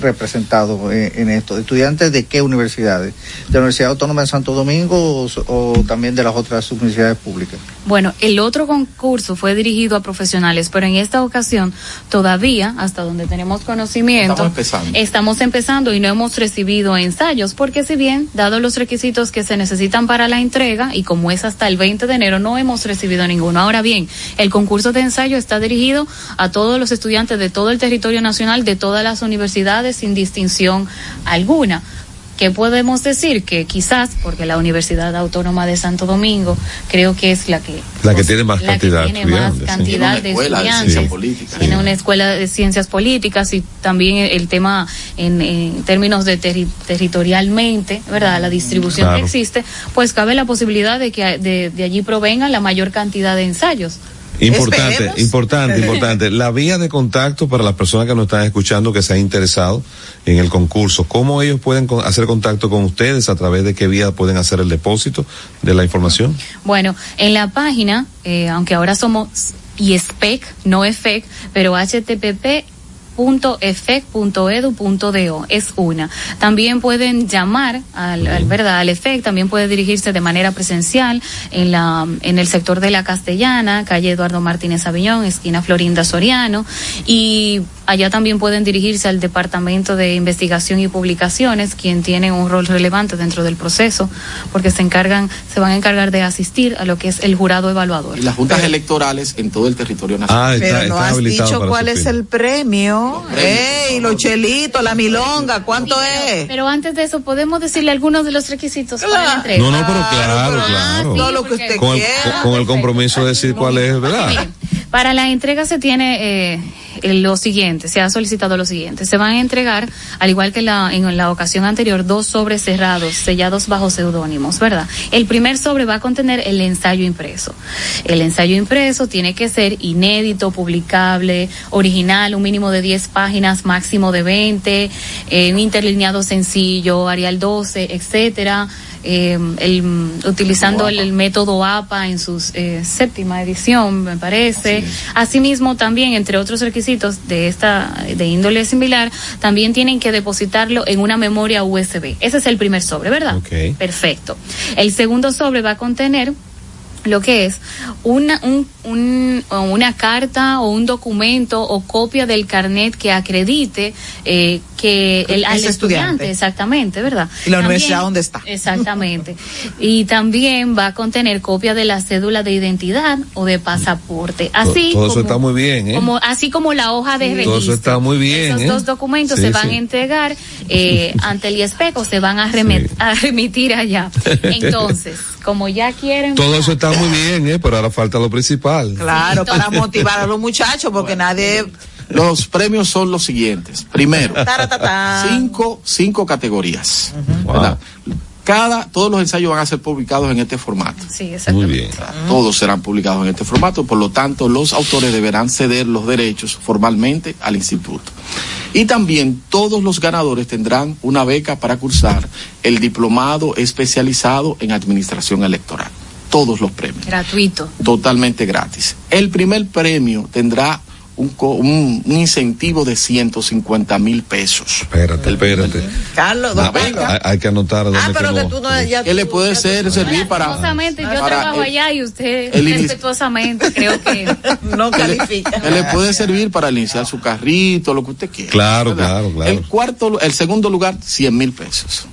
representado 0.00 0.92
en, 0.92 1.12
en 1.14 1.30
esto? 1.30 1.58
¿Estudiantes 1.58 2.12
de 2.12 2.24
qué 2.24 2.42
universidades? 2.42 3.14
¿De 3.48 3.54
la 3.54 3.60
Universidad 3.60 3.90
Autónoma 3.90 4.22
de 4.22 4.26
Santo 4.26 4.52
Domingo 4.54 5.24
o, 5.24 5.28
o 5.46 5.84
también 5.86 6.14
de 6.14 6.24
las 6.24 6.34
otras 6.34 6.70
universidades 6.72 7.16
públicas? 7.18 7.58
Bueno, 7.86 8.12
el 8.20 8.38
otro 8.38 8.66
concurso 8.66 9.34
fue 9.34 9.54
dirigido 9.54 9.96
a 9.96 10.00
profesionales, 10.00 10.68
pero 10.70 10.86
en 10.86 10.96
esta 10.96 11.22
ocasión 11.22 11.72
todavía, 12.10 12.74
hasta 12.76 13.02
donde 13.02 13.26
tenemos 13.26 13.62
conocimiento, 13.62 14.32
Estamos 14.32 14.50
empezando. 14.50 14.98
estamos 14.98 15.40
empezando 15.40 15.94
y 15.94 16.00
no 16.00 16.08
hemos 16.08 16.36
recibido 16.36 16.96
ensayos, 16.96 17.54
porque 17.54 17.84
si 17.84 17.96
bien, 17.96 18.28
dado 18.34 18.60
los 18.60 18.76
requisitos 18.76 19.30
que 19.30 19.42
se 19.42 19.56
necesitan 19.56 20.06
para 20.06 20.28
la 20.28 20.40
entrega, 20.40 20.94
y 20.94 21.02
como 21.02 21.30
es 21.30 21.44
hasta 21.44 21.66
el 21.68 21.76
20 21.76 22.06
de 22.06 22.14
enero, 22.14 22.38
no 22.38 22.58
hemos 22.58 22.84
recibido 22.84 23.26
ninguno. 23.26 23.60
Ahora 23.60 23.80
bien, 23.80 24.08
el 24.36 24.50
concurso 24.50 24.92
de 24.92 25.00
ensayo 25.00 25.36
está 25.36 25.58
dirigido 25.58 26.06
a 26.36 26.50
todos 26.50 26.78
los 26.78 26.92
estudiantes 26.92 27.38
de 27.38 27.48
todo 27.48 27.70
el 27.70 27.78
territorio 27.78 28.20
nacional, 28.20 28.64
de 28.64 28.76
todas 28.76 29.02
las 29.02 29.22
universidades, 29.22 29.96
sin 29.96 30.14
distinción 30.14 30.86
alguna. 31.24 31.82
¿Qué 32.38 32.52
podemos 32.52 33.02
decir? 33.02 33.42
Que 33.42 33.64
quizás, 33.64 34.10
porque 34.22 34.46
la 34.46 34.56
Universidad 34.58 35.14
Autónoma 35.16 35.66
de 35.66 35.76
Santo 35.76 36.06
Domingo 36.06 36.56
creo 36.88 37.16
que 37.16 37.32
es 37.32 37.48
la 37.48 37.58
que... 37.60 37.80
La 38.04 38.14
que 38.14 38.22
tiene 38.22 38.44
más 38.44 38.62
la 38.62 38.68
cantidad 38.78 39.06
que 39.06 39.12
tiene 39.12 39.30
más 39.30 39.54
sí. 39.58 39.64
cantidad 39.64 40.22
de 40.22 40.30
escuela 40.30 40.58
de 40.62 40.68
estudiantes. 40.68 40.92
ciencias 40.92 41.10
políticas. 41.10 41.58
Tiene 41.58 41.76
una 41.76 41.90
escuela 41.90 42.26
de 42.28 42.46
ciencias 42.46 42.86
políticas 42.86 43.52
y 43.54 43.64
también 43.82 44.18
el 44.30 44.46
tema 44.46 44.86
en, 45.16 45.42
en 45.42 45.82
términos 45.82 46.24
de 46.24 46.40
terri- 46.40 46.68
territorialmente, 46.86 48.02
¿verdad? 48.10 48.40
La 48.40 48.48
distribución 48.50 49.06
Claro. 49.08 49.18
que 49.18 49.24
existe, 49.24 49.64
pues 49.92 50.12
cabe 50.12 50.34
la 50.34 50.44
posibilidad 50.44 50.98
de 51.00 51.10
que 51.10 51.38
de, 51.38 51.70
de 51.70 51.82
allí 51.82 52.02
provengan 52.02 52.52
la 52.52 52.60
mayor 52.60 52.92
cantidad 52.92 53.34
de 53.34 53.42
ensayos. 53.44 53.98
Importante, 54.40 54.92
Esperemos. 54.92 55.18
importante, 55.18 55.80
importante. 55.80 56.30
La 56.30 56.50
vía 56.50 56.78
de 56.78 56.88
contacto 56.88 57.48
para 57.48 57.64
las 57.64 57.74
personas 57.74 58.06
que 58.06 58.14
nos 58.14 58.24
están 58.24 58.44
escuchando 58.44 58.92
que 58.92 59.02
se 59.02 59.14
han 59.14 59.18
interesado 59.20 59.82
en 60.26 60.38
el 60.38 60.48
concurso, 60.48 61.04
¿cómo 61.04 61.42
ellos 61.42 61.60
pueden 61.60 61.88
hacer 62.04 62.26
contacto 62.26 62.70
con 62.70 62.84
ustedes? 62.84 63.28
¿A 63.28 63.36
través 63.36 63.64
de 63.64 63.74
qué 63.74 63.88
vía 63.88 64.12
pueden 64.12 64.36
hacer 64.36 64.60
el 64.60 64.68
depósito 64.68 65.24
de 65.62 65.74
la 65.74 65.84
información? 65.84 66.36
Bueno, 66.64 66.94
en 67.16 67.34
la 67.34 67.48
página, 67.48 68.06
eh, 68.24 68.48
aunque 68.48 68.74
ahora 68.74 68.94
somos 68.94 69.28
ISPEC, 69.78 70.42
no 70.64 70.84
EFEC, 70.84 71.24
pero 71.52 71.74
http 71.76 72.64
efec.edu.do 73.60 75.46
es 75.48 75.72
una. 75.76 76.10
También 76.38 76.80
pueden 76.80 77.28
llamar 77.28 77.80
al, 77.94 78.26
al 78.26 78.44
verdad 78.44 78.78
al 78.78 78.88
EFEC, 78.88 79.22
también 79.22 79.48
puede 79.48 79.68
dirigirse 79.68 80.12
de 80.12 80.20
manera 80.20 80.52
presencial 80.52 81.22
en 81.50 81.72
la 81.72 82.06
en 82.22 82.38
el 82.38 82.46
sector 82.46 82.80
de 82.80 82.90
la 82.90 83.04
Castellana, 83.04 83.84
calle 83.84 84.12
Eduardo 84.12 84.40
Martínez 84.40 84.86
Aviñón, 84.86 85.24
esquina 85.24 85.62
Florinda 85.62 86.04
Soriano. 86.04 86.64
Y 87.06 87.62
allá 87.88 88.10
también 88.10 88.38
pueden 88.38 88.64
dirigirse 88.64 89.08
al 89.08 89.18
Departamento 89.18 89.96
de 89.96 90.14
Investigación 90.14 90.78
y 90.78 90.88
Publicaciones, 90.88 91.74
quien 91.74 92.02
tiene 92.02 92.30
un 92.30 92.48
rol 92.50 92.66
relevante 92.66 93.16
dentro 93.16 93.42
del 93.42 93.56
proceso, 93.56 94.08
porque 94.52 94.70
se 94.70 94.82
encargan 94.82 95.30
se 95.52 95.58
van 95.58 95.70
a 95.72 95.76
encargar 95.76 96.10
de 96.10 96.22
asistir 96.22 96.76
a 96.78 96.84
lo 96.84 96.98
que 96.98 97.08
es 97.08 97.20
el 97.24 97.34
jurado 97.34 97.70
evaluador. 97.70 98.18
Y 98.18 98.22
las 98.22 98.36
juntas 98.36 98.62
electorales 98.62 99.34
en 99.38 99.50
todo 99.50 99.66
el 99.68 99.74
territorio 99.74 100.18
nacional. 100.18 100.52
Ah, 100.52 100.54
está, 100.54 100.80
Pero 100.80 100.88
no 100.94 101.00
has 101.00 101.16
dicho 101.18 101.66
cuál 101.66 101.88
es 101.88 102.04
el 102.06 102.24
premio. 102.24 103.24
premios. 103.32 103.44
Ey, 103.90 104.00
los 104.00 104.16
chelitos, 104.16 104.82
la 104.82 104.94
milonga, 104.94 105.64
¿cuánto 105.64 105.96
es? 106.02 106.44
Pero 106.46 106.68
antes 106.68 106.94
de 106.94 107.04
eso, 107.04 107.20
podemos 107.20 107.60
decirle 107.60 107.90
algunos 107.90 108.24
de 108.26 108.32
los 108.32 108.48
requisitos 108.50 109.00
para 109.00 109.24
la 109.24 109.32
entrega. 109.34 109.58
No, 109.64 109.70
no, 109.70 109.78
pero 109.86 109.98
claro, 110.10 110.62
claro. 110.66 111.14
Todo 111.14 111.32
lo 111.32 111.42
que 111.44 111.54
usted 111.54 111.76
Con 111.76 111.96
el, 111.96 112.02
quiera. 112.02 112.42
con- 112.42 112.52
con 112.52 112.60
el 112.60 112.66
compromiso 112.66 113.22
de 113.22 113.28
decir 113.28 113.54
cuál 113.54 113.78
es, 113.78 113.98
¿verdad? 114.00 114.46
Para 114.90 115.14
la 115.14 115.30
entrega 115.30 115.64
se 115.66 115.78
tiene 115.78 116.54
eh, 116.54 116.60
lo 117.02 117.36
siguiente, 117.36 117.88
se 117.88 118.00
ha 118.00 118.10
solicitado 118.10 118.56
lo 118.56 118.64
siguiente. 118.64 119.06
Se 119.06 119.16
van 119.16 119.32
a 119.32 119.40
entregar, 119.40 119.88
al 120.18 120.30
igual 120.30 120.52
que 120.52 120.62
la, 120.62 120.90
en 120.92 121.16
la 121.16 121.30
ocasión 121.30 121.64
anterior, 121.64 122.06
dos 122.06 122.26
sobres 122.26 122.62
cerrados, 122.62 123.14
sellados 123.14 123.68
bajo 123.68 123.90
seudónimos, 123.90 124.58
¿verdad? 124.58 124.86
El 125.10 125.26
primer 125.26 125.58
sobre 125.58 125.84
va 125.84 125.94
a 125.94 126.00
contener 126.00 126.42
el 126.46 126.60
ensayo 126.60 127.04
impreso. 127.04 127.54
El 128.04 128.20
ensayo 128.22 128.56
impreso 128.56 129.06
tiene 129.06 129.34
que 129.34 129.48
ser 129.48 129.76
inédito, 129.80 130.50
publicable, 130.50 131.48
original, 131.70 132.34
un 132.34 132.42
mínimo 132.42 132.70
de 132.70 132.82
10 132.82 133.08
páginas, 133.08 133.64
máximo 133.64 134.12
de 134.12 134.22
20, 134.22 134.90
eh, 135.30 135.52
un 135.52 135.58
interlineado 135.58 136.22
sencillo, 136.22 137.08
Arial 137.08 137.38
12, 137.38 137.94
etcétera. 137.94 138.68
Eh, 139.04 139.38
el, 139.58 140.20
utilizando 140.26 140.88
el, 140.88 140.98
el 140.98 141.12
método 141.12 141.64
APA 141.64 142.08
en 142.08 142.18
su 142.18 142.40
séptima 142.40 143.42
edición, 143.42 144.04
me 144.04 144.16
parece. 144.16 144.84
Asimismo, 145.14 145.76
también, 145.76 146.14
entre 146.14 146.38
otros 146.38 146.60
requisitos 146.60 147.28
de 147.28 147.48
esta 147.48 148.04
de 148.16 148.26
índole 148.26 148.64
similar, 148.64 149.10
también 149.40 149.72
tienen 149.72 150.00
que 150.00 150.12
depositarlo 150.12 150.86
en 150.86 151.00
una 151.00 151.16
memoria 151.16 151.64
USB. 151.64 152.16
Ese 152.20 152.38
es 152.38 152.46
el 152.46 152.56
primer 152.56 152.82
sobre, 152.82 153.10
¿verdad? 153.10 153.36
Ok. 153.36 153.76
Perfecto. 153.78 154.36
El 154.76 154.92
segundo 154.92 155.32
sobre 155.32 155.62
va 155.62 155.72
a 155.72 155.76
contener 155.76 156.32
lo 157.08 157.20
que 157.20 157.46
es 157.46 157.56
una, 158.04 158.40
un, 158.42 158.66
un- 158.84 159.44
o 159.50 159.60
una 159.62 159.94
carta 159.96 160.60
o 160.60 160.70
un 160.70 160.86
documento 160.86 161.62
o 161.62 161.80
copia 161.80 162.26
del 162.26 162.46
carnet 162.46 162.94
que 162.96 163.12
acredite 163.12 163.94
eh, 164.24 164.60
que 164.76 165.22
el 165.28 165.44
al 165.44 165.56
estudiante. 165.56 165.68
estudiante, 165.70 166.30
exactamente, 166.30 167.02
¿verdad? 167.02 167.28
¿Y 167.46 167.50
la 167.50 167.56
También- 167.58 167.66
universidad 167.66 168.00
dónde 168.02 168.20
está? 168.20 168.42
Exactamente. 168.46 169.36
y 169.80 170.04
también 170.04 170.76
va 170.78 170.86
a 170.86 170.94
contener 170.94 171.40
copia 171.40 171.74
de 171.74 171.84
la 171.84 172.00
cédula 172.00 172.42
de 172.42 172.52
identidad 172.52 173.18
o 173.34 173.44
de 173.44 173.58
pasaporte. 173.58 174.50
Así 174.52 174.90
todo 174.92 175.06
eso 175.06 175.14
como- 175.14 175.20
está 175.20 175.38
muy 175.38 175.52
bien, 175.54 175.88
¿eh? 175.88 175.94
como 175.94 176.16
así 176.18 176.50
como 176.50 176.74
la 176.74 176.92
hoja 176.92 177.18
de 177.18 177.26
registro. 177.28 177.52
Todo 177.52 177.58
eso 177.62 177.72
está 177.74 177.98
muy 177.98 178.18
bien, 178.18 178.52
Esos 178.52 178.62
¿eh? 178.62 178.66
dos 178.66 178.84
documentos 178.84 179.36
Sí, 179.38 179.46
se 179.46 179.50
van 179.50 179.68
sí. 179.70 179.74
a 179.74 179.78
entregar 179.78 180.36
eh, 180.68 181.14
ante 181.22 181.48
el 181.48 181.56
IESPEC 181.56 181.96
o 181.96 182.04
se 182.04 182.20
van 182.20 182.38
a, 182.38 182.50
remet- 182.52 182.90
a 182.98 183.14
remitir 183.14 183.74
allá. 183.74 184.10
Entonces, 184.42 185.18
como 185.44 185.68
ya 185.68 185.92
quieren. 185.92 186.34
Todo 186.34 186.54
eso 186.56 186.72
está 186.72 186.92
muy 186.98 187.08
bien, 187.08 187.48
¿eh? 187.48 187.58
Pero 187.58 187.76
ahora 187.76 187.90
falta 187.90 188.18
lo 188.18 188.30
principal. 188.30 188.94
Claro, 188.94 189.44
para 189.44 189.70
motivar 189.70 190.20
a 190.20 190.26
los 190.26 190.38
muchachos, 190.38 190.90
porque 190.92 191.16
nadie. 191.16 191.64
Los 192.08 192.46
premios 192.46 192.88
son 192.88 193.10
los 193.10 193.22
siguientes. 193.22 193.86
Primero, 193.92 194.34
cinco, 195.28 195.80
cinco 195.84 196.24
categorías. 196.24 197.12
Cada, 198.44 198.86
todos 198.86 199.10
los 199.10 199.20
ensayos 199.20 199.50
van 199.50 199.58
a 199.60 199.66
ser 199.66 199.78
publicados 199.78 200.30
en 200.30 200.38
este 200.38 200.56
formato. 200.56 201.02
Sí, 201.10 201.24
Muy 201.24 201.34
exactamente. 201.34 201.74
bien. 201.74 201.90
Todos 202.28 202.56
serán 202.56 202.80
publicados 202.80 203.24
en 203.24 203.28
este 203.28 203.44
formato, 203.44 203.84
por 203.84 203.98
lo 203.98 204.08
tanto, 204.08 204.48
los 204.48 204.72
autores 204.72 205.12
deberán 205.12 205.50
ceder 205.50 205.86
los 205.86 206.06
derechos 206.06 206.56
formalmente 206.56 207.36
al 207.40 207.56
instituto. 207.56 208.10
Y 208.72 208.86
también 208.86 209.42
todos 209.50 209.82
los 209.82 210.00
ganadores 210.00 210.46
tendrán 210.46 210.96
una 211.02 211.24
beca 211.24 211.56
para 211.56 211.76
cursar 211.76 212.26
el 212.62 212.78
diplomado 212.78 213.54
especializado 213.56 214.56
en 214.60 214.72
administración 214.72 215.44
electoral. 215.44 215.90
Todos 216.30 216.60
los 216.60 216.70
premios 216.72 217.06
Gratuito. 217.06 217.68
totalmente 217.84 218.44
gratis. 218.46 218.96
El 219.10 219.30
primer 219.30 219.66
premio 219.66 220.28
tendrá 220.32 220.80
un, 221.16 221.30
co- 221.30 221.54
un, 221.54 222.00
un 222.04 222.12
incentivo 222.12 222.84
de 222.84 222.94
150 222.94 223.98
mil 223.98 224.22
pesos. 224.22 224.82
Espérate, 224.82 225.30
espérate. 225.30 225.82
Carlos, 226.14 226.54
don. 226.54 226.70
Carlos. 226.72 227.04
Hay, 227.08 227.18
hay 227.24 227.38
que 227.38 227.48
anotar 227.48 227.84
dónde 227.86 227.98
Ah, 228.00 228.10
pero 228.12 228.32
que 228.34 228.44
tú 228.44 228.60
no. 228.60 228.82
Ya 228.84 229.02
¿Qué 229.02 229.14
le 229.14 229.26
puede 229.26 229.54
ya 229.54 229.60
ser 229.60 229.84
tú- 229.86 229.90
servir 229.90 230.28
para, 230.28 230.44
Respetuosamente, 230.46 231.02
yo 231.02 231.08
para 231.08 231.26
trabajo 231.26 231.56
el- 231.62 231.70
allá 231.70 231.92
y 231.92 232.02
usted 232.04 232.54
el 232.54 232.70
respetuosamente 232.72 233.72
creo 233.74 234.00
que 234.00 234.36
No 234.76 234.90
califica. 234.92 235.60
que 235.60 235.70
le 235.72 235.82
puede 235.84 236.12
servir 236.12 236.50
para 236.52 236.70
iniciar 236.70 237.04
su 237.04 237.18
carrito, 237.20 237.94
lo 237.94 238.04
que 238.04 238.10
usted 238.12 238.30
quiera. 238.30 238.52
Claro, 238.52 238.94
¿verdad? 238.94 239.08
claro, 239.22 239.32
claro. 239.34 239.50
El 239.50 239.62
cuarto, 239.66 240.20
el 240.20 240.32
segundo 240.32 240.70
lugar, 240.70 240.98
100 241.02 241.36
mil 241.36 241.52
pesos. 241.52 242.06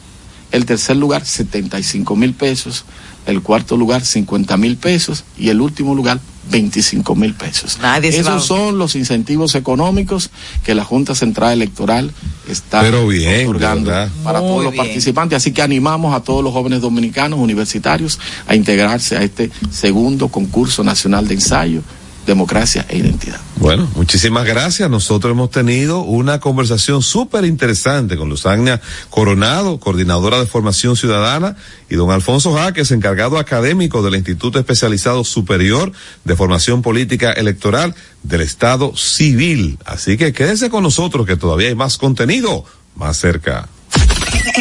El 0.51 0.65
tercer 0.65 0.95
lugar, 0.95 1.23
75 1.25 2.15
mil 2.15 2.33
pesos. 2.33 2.85
El 3.25 3.41
cuarto 3.41 3.75
lugar, 3.77 4.05
50 4.05 4.55
mil 4.57 4.77
pesos. 4.77 5.23
Y 5.37 5.49
el 5.49 5.59
último 5.61 5.95
lugar, 5.95 6.19
25 6.51 7.15
mil 7.15 7.33
pesos. 7.33 7.79
Nadie 7.81 8.11
se 8.11 8.21
va- 8.21 8.31
Esos 8.31 8.45
son 8.45 8.77
los 8.77 8.95
incentivos 8.95 9.55
económicos 9.55 10.29
que 10.63 10.75
la 10.75 10.83
Junta 10.83 11.15
Central 11.15 11.53
Electoral 11.53 12.11
está 12.47 12.81
Pero 12.81 13.07
bien, 13.07 13.47
otorgando 13.47 13.89
¿verdad? 13.89 14.09
para 14.23 14.39
Muy 14.41 14.49
todos 14.49 14.63
los 14.65 14.73
bien. 14.73 14.85
participantes. 14.85 15.37
Así 15.37 15.51
que 15.51 15.63
animamos 15.63 16.13
a 16.15 16.19
todos 16.21 16.43
los 16.43 16.53
jóvenes 16.53 16.81
dominicanos 16.81 17.39
universitarios 17.39 18.19
a 18.47 18.53
integrarse 18.55 19.17
a 19.17 19.23
este 19.23 19.49
segundo 19.71 20.27
concurso 20.27 20.83
nacional 20.83 21.27
de 21.27 21.33
ensayo, 21.33 21.81
democracia 22.25 22.85
e 22.89 22.97
identidad. 22.97 23.39
Bueno, 23.57 23.87
muchísimas 23.95 24.45
gracias. 24.45 24.89
Nosotros 24.89 25.31
hemos 25.31 25.51
tenido 25.51 26.01
una 26.01 26.39
conversación 26.39 27.01
súper 27.01 27.45
interesante 27.45 28.17
con 28.17 28.29
Luzania 28.29 28.81
Coronado, 29.09 29.79
coordinadora 29.79 30.39
de 30.39 30.45
formación 30.45 30.95
ciudadana, 30.95 31.55
y 31.89 31.95
don 31.95 32.11
Alfonso 32.11 32.53
Jaques, 32.53 32.91
encargado 32.91 33.37
académico 33.37 34.01
del 34.01 34.15
Instituto 34.15 34.59
Especializado 34.59 35.23
Superior 35.23 35.91
de 36.23 36.35
Formación 36.35 36.81
Política 36.81 37.31
Electoral 37.31 37.95
del 38.23 38.41
Estado 38.41 38.95
Civil. 38.95 39.77
Así 39.85 40.17
que 40.17 40.33
quédense 40.33 40.69
con 40.69 40.83
nosotros 40.83 41.25
que 41.25 41.37
todavía 41.37 41.69
hay 41.69 41.75
más 41.75 41.97
contenido 41.97 42.65
más 42.95 43.17
cerca. 43.17 43.67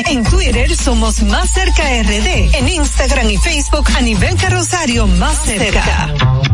En 0.06 0.24
Twitter 0.24 0.74
somos 0.76 1.22
Más 1.22 1.52
Cerca 1.52 1.82
RD. 2.02 2.54
En 2.56 2.68
Instagram 2.68 3.30
y 3.30 3.36
Facebook 3.36 3.86
a 3.96 4.00
nivel 4.00 4.36
carrosario 4.36 5.06
Más 5.06 5.44
Cerca. 5.44 6.53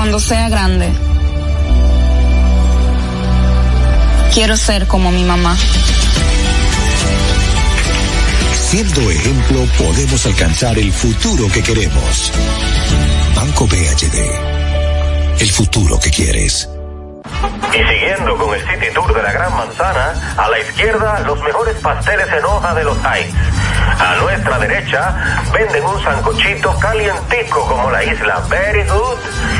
Cuando 0.00 0.18
sea 0.18 0.48
grande, 0.48 0.90
quiero 4.32 4.56
ser 4.56 4.86
como 4.86 5.12
mi 5.12 5.24
mamá. 5.24 5.54
Siendo 8.54 9.10
ejemplo, 9.10 9.66
podemos 9.76 10.24
alcanzar 10.24 10.78
el 10.78 10.90
futuro 10.90 11.48
que 11.52 11.62
queremos. 11.62 12.32
Banco 13.36 13.66
BHD. 13.66 15.38
El 15.38 15.50
futuro 15.50 16.00
que 16.00 16.10
quieres. 16.10 16.66
Y 17.74 17.76
siguiendo 17.76 18.38
con 18.38 18.54
el 18.54 18.60
City 18.62 18.86
Tour 18.94 19.14
de 19.14 19.22
la 19.22 19.32
Gran 19.32 19.54
Manzana, 19.54 20.34
a 20.38 20.48
la 20.48 20.60
izquierda 20.60 21.20
los 21.26 21.42
mejores 21.42 21.76
pasteles 21.76 22.26
en 22.32 22.44
hoja 22.46 22.74
de 22.74 22.84
los 22.84 22.96
Heights. 23.04 23.34
A 24.00 24.16
nuestra 24.22 24.58
derecha 24.60 25.44
venden 25.52 25.84
un 25.84 26.02
sancochito 26.02 26.74
calientico 26.78 27.66
como 27.66 27.90
la 27.90 28.02
isla 28.02 28.40
Very 28.48 28.84
Good. 28.84 29.59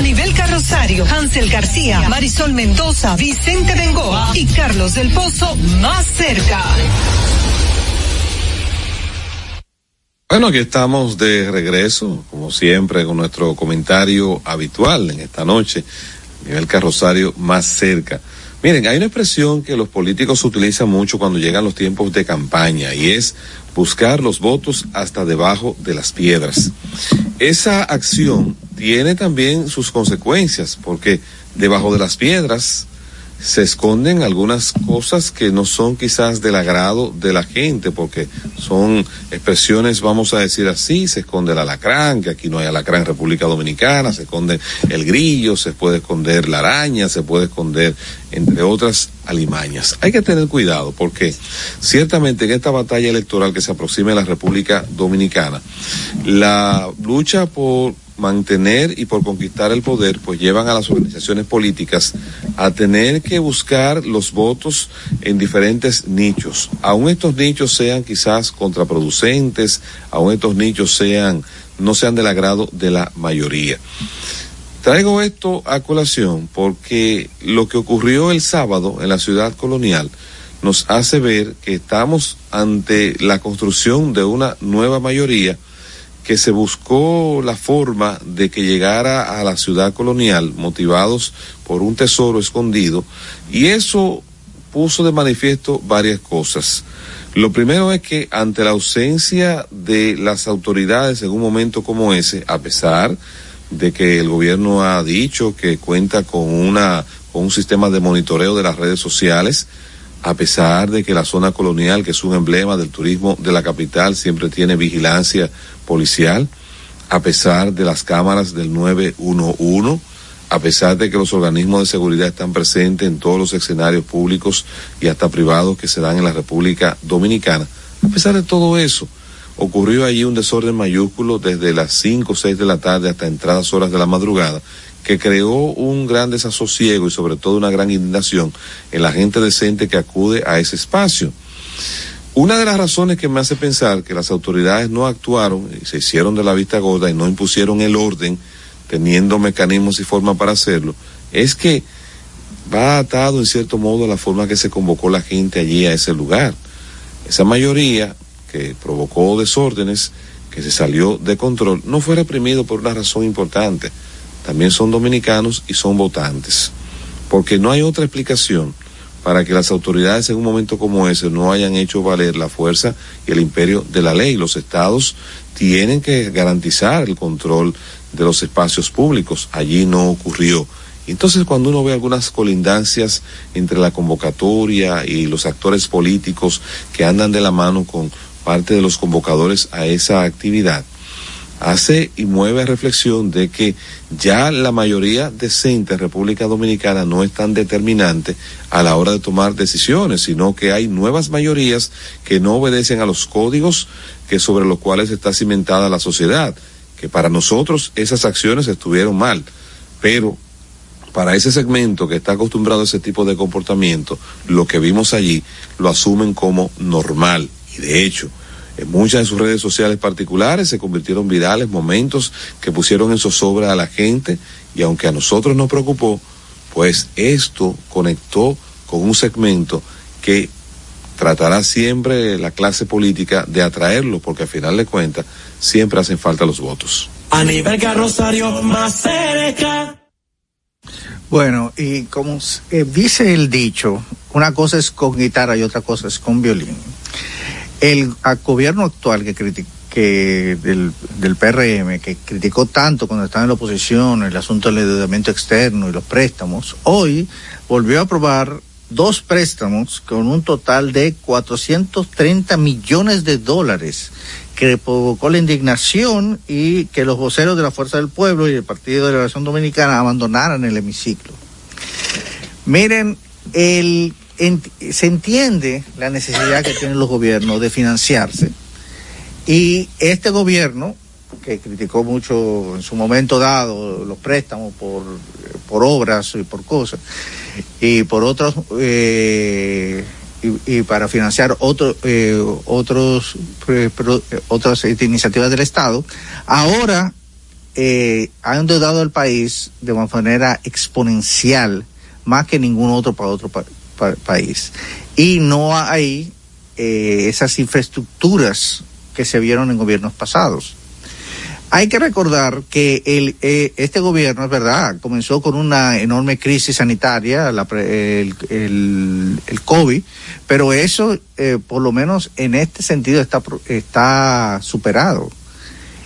Anibel 0.00 0.32
Carrosario, 0.32 1.04
Hansel 1.04 1.50
García, 1.50 2.08
Marisol 2.08 2.54
Mendoza, 2.54 3.16
Vicente 3.16 3.74
Bengoa 3.74 4.30
y 4.32 4.46
Carlos 4.46 4.94
del 4.94 5.10
Pozo 5.10 5.54
más 5.82 6.06
cerca. 6.06 6.64
Bueno, 10.26 10.46
aquí 10.46 10.56
estamos 10.56 11.18
de 11.18 11.50
regreso, 11.50 12.24
como 12.30 12.50
siempre, 12.50 13.04
con 13.04 13.18
nuestro 13.18 13.54
comentario 13.54 14.40
habitual 14.46 15.10
en 15.10 15.20
esta 15.20 15.44
noche. 15.44 15.84
Anibel 16.46 16.66
Carrosario 16.66 17.34
más 17.36 17.66
cerca. 17.66 18.22
Miren, 18.62 18.86
hay 18.86 18.96
una 18.96 19.06
expresión 19.06 19.62
que 19.62 19.76
los 19.76 19.90
políticos 19.90 20.42
utilizan 20.44 20.88
mucho 20.88 21.18
cuando 21.18 21.38
llegan 21.38 21.64
los 21.64 21.74
tiempos 21.74 22.10
de 22.10 22.24
campaña 22.24 22.94
y 22.94 23.10
es 23.10 23.34
buscar 23.74 24.22
los 24.22 24.40
votos 24.40 24.86
hasta 24.92 25.24
debajo 25.24 25.76
de 25.80 25.94
las 25.94 26.12
piedras. 26.12 26.70
Esa 27.38 27.82
acción 27.84 28.56
tiene 28.76 29.14
también 29.14 29.68
sus 29.68 29.90
consecuencias 29.90 30.78
porque 30.82 31.20
debajo 31.54 31.92
de 31.92 31.98
las 31.98 32.16
piedras 32.16 32.86
se 33.42 33.62
esconden 33.62 34.22
algunas 34.22 34.72
cosas 34.86 35.30
que 35.30 35.50
no 35.50 35.64
son 35.64 35.96
quizás 35.96 36.40
del 36.40 36.54
agrado 36.54 37.12
de 37.14 37.32
la 37.32 37.42
gente, 37.42 37.90
porque 37.90 38.28
son 38.58 39.04
expresiones, 39.30 40.00
vamos 40.00 40.34
a 40.34 40.38
decir 40.38 40.68
así, 40.68 41.08
se 41.08 41.20
esconde 41.20 41.52
el 41.52 41.58
alacrán, 41.58 42.22
que 42.22 42.30
aquí 42.30 42.48
no 42.48 42.58
hay 42.58 42.66
alacrán 42.66 43.00
en 43.00 43.06
República 43.06 43.46
Dominicana, 43.46 44.12
se 44.12 44.22
esconde 44.22 44.60
el 44.88 45.04
grillo, 45.04 45.56
se 45.56 45.72
puede 45.72 45.98
esconder 45.98 46.48
la 46.48 46.58
araña, 46.58 47.08
se 47.08 47.22
puede 47.22 47.46
esconder, 47.46 47.94
entre 48.30 48.62
otras, 48.62 49.08
alimañas. 49.24 49.96
Hay 50.00 50.12
que 50.12 50.22
tener 50.22 50.46
cuidado, 50.48 50.92
porque 50.92 51.34
ciertamente 51.80 52.44
en 52.44 52.52
esta 52.52 52.70
batalla 52.70 53.08
electoral 53.08 53.54
que 53.54 53.60
se 53.60 53.72
aproxima 53.72 54.10
en 54.10 54.16
la 54.16 54.24
República 54.24 54.84
Dominicana, 54.96 55.62
la 56.24 56.90
lucha 57.02 57.46
por 57.46 57.94
mantener 58.20 58.96
y 58.98 59.06
por 59.06 59.24
conquistar 59.24 59.72
el 59.72 59.82
poder, 59.82 60.20
pues 60.20 60.38
llevan 60.38 60.68
a 60.68 60.74
las 60.74 60.90
organizaciones 60.90 61.46
políticas 61.46 62.12
a 62.56 62.70
tener 62.70 63.22
que 63.22 63.38
buscar 63.38 64.04
los 64.04 64.32
votos 64.32 64.90
en 65.22 65.38
diferentes 65.38 66.06
nichos. 66.06 66.70
Aun 66.82 67.08
estos 67.08 67.34
nichos 67.34 67.72
sean 67.72 68.04
quizás 68.04 68.52
contraproducentes, 68.52 69.80
aun 70.10 70.32
estos 70.32 70.54
nichos 70.54 70.94
sean, 70.94 71.42
no 71.78 71.94
sean 71.94 72.14
del 72.14 72.26
agrado 72.26 72.68
de 72.72 72.90
la 72.90 73.10
mayoría. 73.16 73.78
Traigo 74.82 75.20
esto 75.20 75.62
a 75.66 75.80
colación 75.80 76.48
porque 76.52 77.28
lo 77.42 77.68
que 77.68 77.76
ocurrió 77.76 78.30
el 78.30 78.40
sábado 78.40 78.98
en 79.02 79.08
la 79.08 79.18
ciudad 79.18 79.54
colonial 79.54 80.10
nos 80.62 80.84
hace 80.88 81.20
ver 81.20 81.54
que 81.62 81.74
estamos 81.74 82.36
ante 82.50 83.16
la 83.20 83.38
construcción 83.40 84.12
de 84.12 84.24
una 84.24 84.56
nueva 84.60 85.00
mayoría 85.00 85.58
que 86.30 86.38
se 86.38 86.52
buscó 86.52 87.42
la 87.44 87.56
forma 87.56 88.20
de 88.24 88.50
que 88.50 88.62
llegara 88.62 89.40
a 89.40 89.42
la 89.42 89.56
ciudad 89.56 89.92
colonial 89.92 90.54
motivados 90.54 91.32
por 91.66 91.82
un 91.82 91.96
tesoro 91.96 92.38
escondido 92.38 93.04
y 93.50 93.66
eso 93.66 94.22
puso 94.72 95.02
de 95.02 95.10
manifiesto 95.10 95.80
varias 95.84 96.20
cosas. 96.20 96.84
Lo 97.34 97.50
primero 97.50 97.90
es 97.90 98.00
que 98.00 98.28
ante 98.30 98.62
la 98.62 98.70
ausencia 98.70 99.66
de 99.72 100.14
las 100.16 100.46
autoridades 100.46 101.20
en 101.22 101.30
un 101.30 101.40
momento 101.40 101.82
como 101.82 102.14
ese, 102.14 102.44
a 102.46 102.58
pesar 102.58 103.18
de 103.72 103.90
que 103.90 104.20
el 104.20 104.28
gobierno 104.28 104.84
ha 104.84 105.02
dicho 105.02 105.56
que 105.56 105.78
cuenta 105.78 106.22
con 106.22 106.42
una 106.42 107.04
con 107.32 107.42
un 107.42 107.50
sistema 107.50 107.90
de 107.90 107.98
monitoreo 107.98 108.54
de 108.54 108.62
las 108.62 108.76
redes 108.76 109.00
sociales, 109.00 109.66
a 110.22 110.34
pesar 110.34 110.90
de 110.90 111.02
que 111.02 111.14
la 111.14 111.24
zona 111.24 111.52
colonial, 111.52 112.04
que 112.04 112.10
es 112.10 112.24
un 112.24 112.34
emblema 112.34 112.76
del 112.76 112.90
turismo 112.90 113.36
de 113.38 113.52
la 113.52 113.62
capital, 113.62 114.16
siempre 114.16 114.48
tiene 114.50 114.76
vigilancia 114.76 115.50
policial, 115.86 116.48
a 117.08 117.20
pesar 117.20 117.72
de 117.72 117.84
las 117.84 118.02
cámaras 118.02 118.54
del 118.54 118.72
911, 118.72 120.00
a 120.50 120.58
pesar 120.58 120.96
de 120.98 121.10
que 121.10 121.16
los 121.16 121.32
organismos 121.32 121.80
de 121.80 121.86
seguridad 121.86 122.28
están 122.28 122.52
presentes 122.52 123.08
en 123.08 123.18
todos 123.18 123.38
los 123.38 123.52
escenarios 123.52 124.04
públicos 124.04 124.66
y 125.00 125.08
hasta 125.08 125.28
privados 125.28 125.78
que 125.78 125.88
se 125.88 126.00
dan 126.00 126.18
en 126.18 126.24
la 126.24 126.32
República 126.32 126.96
Dominicana. 127.02 127.66
A 128.04 128.08
pesar 128.08 128.34
de 128.34 128.42
todo 128.42 128.76
eso, 128.76 129.08
ocurrió 129.56 130.04
allí 130.04 130.24
un 130.24 130.34
desorden 130.34 130.74
mayúsculo 130.74 131.38
desde 131.38 131.72
las 131.72 131.92
5 131.92 132.32
o 132.32 132.36
6 132.36 132.58
de 132.58 132.64
la 132.64 132.78
tarde 132.78 133.10
hasta 133.10 133.26
entradas 133.26 133.72
horas 133.72 133.90
de 133.90 133.98
la 133.98 134.06
madrugada 134.06 134.60
que 135.04 135.18
creó 135.18 135.52
un 135.52 136.06
gran 136.06 136.30
desasosiego 136.30 137.08
y 137.08 137.10
sobre 137.10 137.36
todo 137.36 137.56
una 137.56 137.70
gran 137.70 137.90
indignación 137.90 138.52
en 138.92 139.02
la 139.02 139.12
gente 139.12 139.40
decente 139.40 139.88
que 139.88 139.96
acude 139.96 140.42
a 140.46 140.58
ese 140.58 140.76
espacio. 140.76 141.32
Una 142.34 142.58
de 142.58 142.64
las 142.64 142.78
razones 142.78 143.16
que 143.16 143.28
me 143.28 143.40
hace 143.40 143.56
pensar 143.56 144.04
que 144.04 144.14
las 144.14 144.30
autoridades 144.30 144.88
no 144.88 145.06
actuaron 145.06 145.68
y 145.80 145.84
se 145.84 145.98
hicieron 145.98 146.34
de 146.34 146.44
la 146.44 146.54
vista 146.54 146.78
gorda 146.78 147.10
y 147.10 147.14
no 147.14 147.26
impusieron 147.26 147.80
el 147.80 147.96
orden, 147.96 148.38
teniendo 148.88 149.38
mecanismos 149.38 150.00
y 150.00 150.04
forma 150.04 150.34
para 150.34 150.52
hacerlo, 150.52 150.94
es 151.32 151.54
que 151.54 151.82
va 152.72 152.98
atado 152.98 153.38
en 153.38 153.46
cierto 153.46 153.78
modo 153.78 154.04
a 154.04 154.08
la 154.08 154.16
forma 154.16 154.48
que 154.48 154.56
se 154.56 154.70
convocó 154.70 155.10
la 155.10 155.22
gente 155.22 155.60
allí 155.60 155.86
a 155.86 155.92
ese 155.92 156.12
lugar. 156.12 156.54
Esa 157.28 157.44
mayoría 157.44 158.14
que 158.50 158.74
provocó 158.80 159.38
desórdenes, 159.38 160.12
que 160.50 160.62
se 160.62 160.70
salió 160.70 161.18
de 161.18 161.36
control, 161.36 161.82
no 161.84 162.00
fue 162.00 162.16
reprimido 162.16 162.64
por 162.64 162.80
una 162.80 162.94
razón 162.94 163.24
importante. 163.24 163.90
También 164.44 164.70
son 164.70 164.90
dominicanos 164.90 165.62
y 165.68 165.74
son 165.74 165.96
votantes. 165.96 166.72
Porque 167.28 167.58
no 167.58 167.70
hay 167.70 167.82
otra 167.82 168.04
explicación 168.04 168.74
para 169.22 169.44
que 169.44 169.52
las 169.52 169.70
autoridades 169.70 170.30
en 170.30 170.36
un 170.36 170.44
momento 170.44 170.78
como 170.78 171.08
ese 171.08 171.30
no 171.30 171.52
hayan 171.52 171.76
hecho 171.76 172.02
valer 172.02 172.36
la 172.36 172.48
fuerza 172.48 172.94
y 173.26 173.32
el 173.32 173.40
imperio 173.40 173.84
de 173.92 174.02
la 174.02 174.14
ley. 174.14 174.36
Los 174.36 174.56
estados 174.56 175.14
tienen 175.54 176.00
que 176.00 176.30
garantizar 176.30 177.08
el 177.08 177.16
control 177.16 177.74
de 178.12 178.24
los 178.24 178.42
espacios 178.42 178.90
públicos. 178.90 179.48
Allí 179.52 179.84
no 179.86 180.10
ocurrió. 180.10 180.66
Entonces, 181.06 181.44
cuando 181.44 181.70
uno 181.70 181.82
ve 181.82 181.92
algunas 181.92 182.30
colindancias 182.30 183.22
entre 183.54 183.78
la 183.78 183.90
convocatoria 183.90 185.04
y 185.04 185.26
los 185.26 185.44
actores 185.44 185.88
políticos 185.88 186.60
que 186.92 187.04
andan 187.04 187.32
de 187.32 187.40
la 187.40 187.50
mano 187.50 187.84
con 187.84 188.10
parte 188.44 188.74
de 188.74 188.82
los 188.82 188.96
convocadores 188.96 189.68
a 189.72 189.86
esa 189.86 190.22
actividad, 190.22 190.84
hace 191.60 192.10
y 192.16 192.24
mueve 192.24 192.62
a 192.62 192.66
reflexión 192.66 193.30
de 193.30 193.50
que 193.50 193.74
ya 194.18 194.50
la 194.50 194.72
mayoría 194.72 195.30
decente 195.30 195.94
en 195.94 196.00
República 196.00 196.46
Dominicana 196.46 197.04
no 197.04 197.22
es 197.22 197.30
tan 197.32 197.52
determinante 197.52 198.34
a 198.70 198.82
la 198.82 198.96
hora 198.96 199.12
de 199.12 199.20
tomar 199.20 199.54
decisiones, 199.54 200.22
sino 200.22 200.56
que 200.56 200.72
hay 200.72 200.88
nuevas 200.88 201.28
mayorías 201.28 201.92
que 202.24 202.40
no 202.40 202.56
obedecen 202.56 203.00
a 203.00 203.06
los 203.06 203.26
códigos 203.26 203.88
que 204.28 204.38
sobre 204.38 204.64
los 204.64 204.78
cuales 204.78 205.10
está 205.10 205.34
cimentada 205.34 205.90
la 205.90 206.00
sociedad, 206.00 206.54
que 206.98 207.08
para 207.08 207.28
nosotros 207.28 207.92
esas 207.94 208.24
acciones 208.24 208.66
estuvieron 208.66 209.16
mal, 209.16 209.44
pero 210.00 210.38
para 211.12 211.36
ese 211.36 211.52
segmento 211.52 212.08
que 212.08 212.16
está 212.16 212.32
acostumbrado 212.32 212.80
a 212.80 212.84
ese 212.84 213.00
tipo 213.00 213.24
de 213.24 213.36
comportamiento, 213.36 214.18
lo 214.48 214.66
que 214.66 214.78
vimos 214.78 215.12
allí 215.12 215.42
lo 215.78 215.88
asumen 215.88 216.32
como 216.32 216.70
normal. 216.78 217.48
Y 217.76 217.80
de 217.82 218.04
hecho 218.04 218.30
en 218.76 218.90
muchas 218.90 219.20
de 219.20 219.26
sus 219.26 219.38
redes 219.38 219.60
sociales 219.60 219.98
particulares 219.98 220.68
se 220.68 220.78
convirtieron 220.78 221.28
virales 221.28 221.68
momentos 221.68 222.32
que 222.60 222.72
pusieron 222.72 223.10
en 223.10 223.18
zozobra 223.18 223.72
a 223.72 223.76
la 223.76 223.86
gente 223.86 224.38
y 224.74 224.82
aunque 224.82 225.08
a 225.08 225.12
nosotros 225.12 225.56
nos 225.56 225.68
preocupó, 225.68 226.20
pues 226.72 227.08
esto 227.16 227.76
conectó 227.88 228.56
con 228.86 229.02
un 229.02 229.14
segmento 229.14 229.82
que 230.22 230.48
tratará 231.16 231.62
siempre 231.62 232.38
la 232.38 232.50
clase 232.50 232.86
política 232.86 233.44
de 233.46 233.62
atraerlo 233.62 234.20
porque 234.20 234.44
al 234.44 234.48
final 234.48 234.76
de 234.76 234.86
cuentas 234.86 235.26
siempre 235.58 236.00
hacen 236.00 236.18
falta 236.18 236.46
los 236.46 236.60
votos. 236.60 237.10
A 237.30 237.44
nivel 237.44 237.80
Rosario 237.94 238.62
más 238.62 239.02
cerca. 239.02 240.00
Bueno, 241.28 241.72
y 241.76 242.04
como 242.04 242.38
eh, 242.70 242.84
dice 242.84 243.34
el 243.34 243.50
dicho, 243.50 244.02
una 244.32 244.52
cosa 244.52 244.78
es 244.78 244.90
con 244.90 245.16
guitarra 245.16 245.56
y 245.56 245.62
otra 245.62 245.80
cosa 245.80 246.08
es 246.08 246.18
con 246.18 246.42
violín. 246.42 246.76
El 247.80 248.14
gobierno 248.44 248.84
actual 248.84 249.24
que 249.24 249.34
que 249.90 250.56
del, 250.62 250.92
del 251.18 251.36
PRM, 251.36 251.98
que 251.98 252.16
criticó 252.24 252.64
tanto 252.64 253.08
cuando 253.08 253.26
estaba 253.26 253.44
en 253.44 253.48
la 253.48 253.54
oposición 253.54 254.22
el 254.22 254.36
asunto 254.36 254.68
del 254.68 254.84
endeudamiento 254.84 255.32
externo 255.32 255.88
y 255.88 255.92
los 255.92 256.04
préstamos, 256.04 256.76
hoy 256.84 257.28
volvió 257.68 257.98
a 257.98 258.02
aprobar 258.02 258.60
dos 258.88 259.20
préstamos 259.20 260.00
con 260.00 260.26
un 260.26 260.42
total 260.42 260.92
de 260.92 261.14
430 261.14 262.56
millones 262.56 263.24
de 263.24 263.38
dólares 263.38 264.12
que 264.54 264.76
provocó 264.78 265.30
la 265.30 265.38
indignación 265.38 266.38
y 266.46 266.84
que 266.86 267.04
los 267.04 267.16
voceros 267.16 267.56
de 267.56 267.62
la 267.62 267.70
Fuerza 267.70 267.96
del 267.96 268.08
Pueblo 268.08 268.48
y 268.48 268.54
el 268.54 268.64
Partido 268.64 269.06
de 269.06 269.12
la 269.12 269.18
Liberación 269.18 269.44
Dominicana 269.44 269.98
abandonaran 269.98 270.64
el 270.64 270.76
hemiciclo. 270.76 271.32
Miren, 272.66 273.16
el 273.52 274.12
se 274.90 275.06
entiende 275.06 275.84
la 275.98 276.10
necesidad 276.10 276.64
que 276.64 276.72
tienen 276.72 276.98
los 276.98 277.08
gobiernos 277.08 277.60
de 277.60 277.70
financiarse. 277.70 278.50
Y 279.46 279.88
este 279.98 280.30
gobierno 280.30 280.94
que 281.44 281.58
criticó 281.58 282.04
mucho 282.04 282.76
en 282.76 282.82
su 282.82 282.96
momento 282.96 283.38
dado 283.38 284.04
los 284.04 284.18
préstamos 284.18 284.74
por, 284.74 285.02
por 285.68 285.84
obras 285.84 286.34
y 286.34 286.42
por 286.42 286.64
cosas 286.64 287.00
y 287.80 288.02
por 288.02 288.24
otros 288.24 288.54
eh, 288.78 290.04
y, 290.42 290.82
para 290.82 291.06
financiar 291.06 291.56
otro, 291.60 291.94
eh, 292.02 292.42
otros 292.64 293.36
otras 294.48 294.84
iniciativas 294.84 295.50
del 295.50 295.60
Estado 295.60 296.04
ahora 296.46 297.12
eh, 297.76 298.30
ha 298.42 298.56
endeudado 298.56 299.02
el 299.02 299.10
país 299.10 299.70
de 299.80 299.92
una 299.92 300.06
manera 300.06 300.60
exponencial 300.64 301.84
más 302.24 302.46
que 302.46 302.58
ningún 302.58 302.90
otro 302.90 303.12
para 303.12 303.30
otro 303.30 303.48
país. 304.24 304.72
Y 305.16 305.38
no 305.40 305.76
hay 305.76 306.32
eh, 306.76 307.26
esas 307.28 307.58
infraestructuras 307.58 308.84
que 309.14 309.24
se 309.24 309.40
vieron 309.40 309.70
en 309.70 309.78
gobiernos 309.78 310.12
pasados. 310.12 310.76
Hay 311.72 311.88
que 311.88 312.00
recordar 312.00 312.62
que 312.68 313.02
el, 313.06 313.36
eh, 313.42 313.72
este 313.76 314.00
gobierno, 314.00 314.44
es 314.44 314.50
verdad, 314.50 314.96
comenzó 315.00 315.40
con 315.40 315.54
una 315.54 315.98
enorme 316.00 316.36
crisis 316.36 316.76
sanitaria, 316.76 317.52
la, 317.52 317.66
el, 317.70 318.34
el, 318.48 319.60
COVID, 319.64 320.02
pero 320.48 320.72
eso, 320.72 321.16
eh, 321.36 321.58
por 321.64 321.80
lo 321.80 321.92
menos 321.92 322.32
en 322.36 322.56
este 322.56 322.82
sentido, 322.82 323.20
está, 323.20 323.40
está 323.68 324.58
superado. 324.62 325.30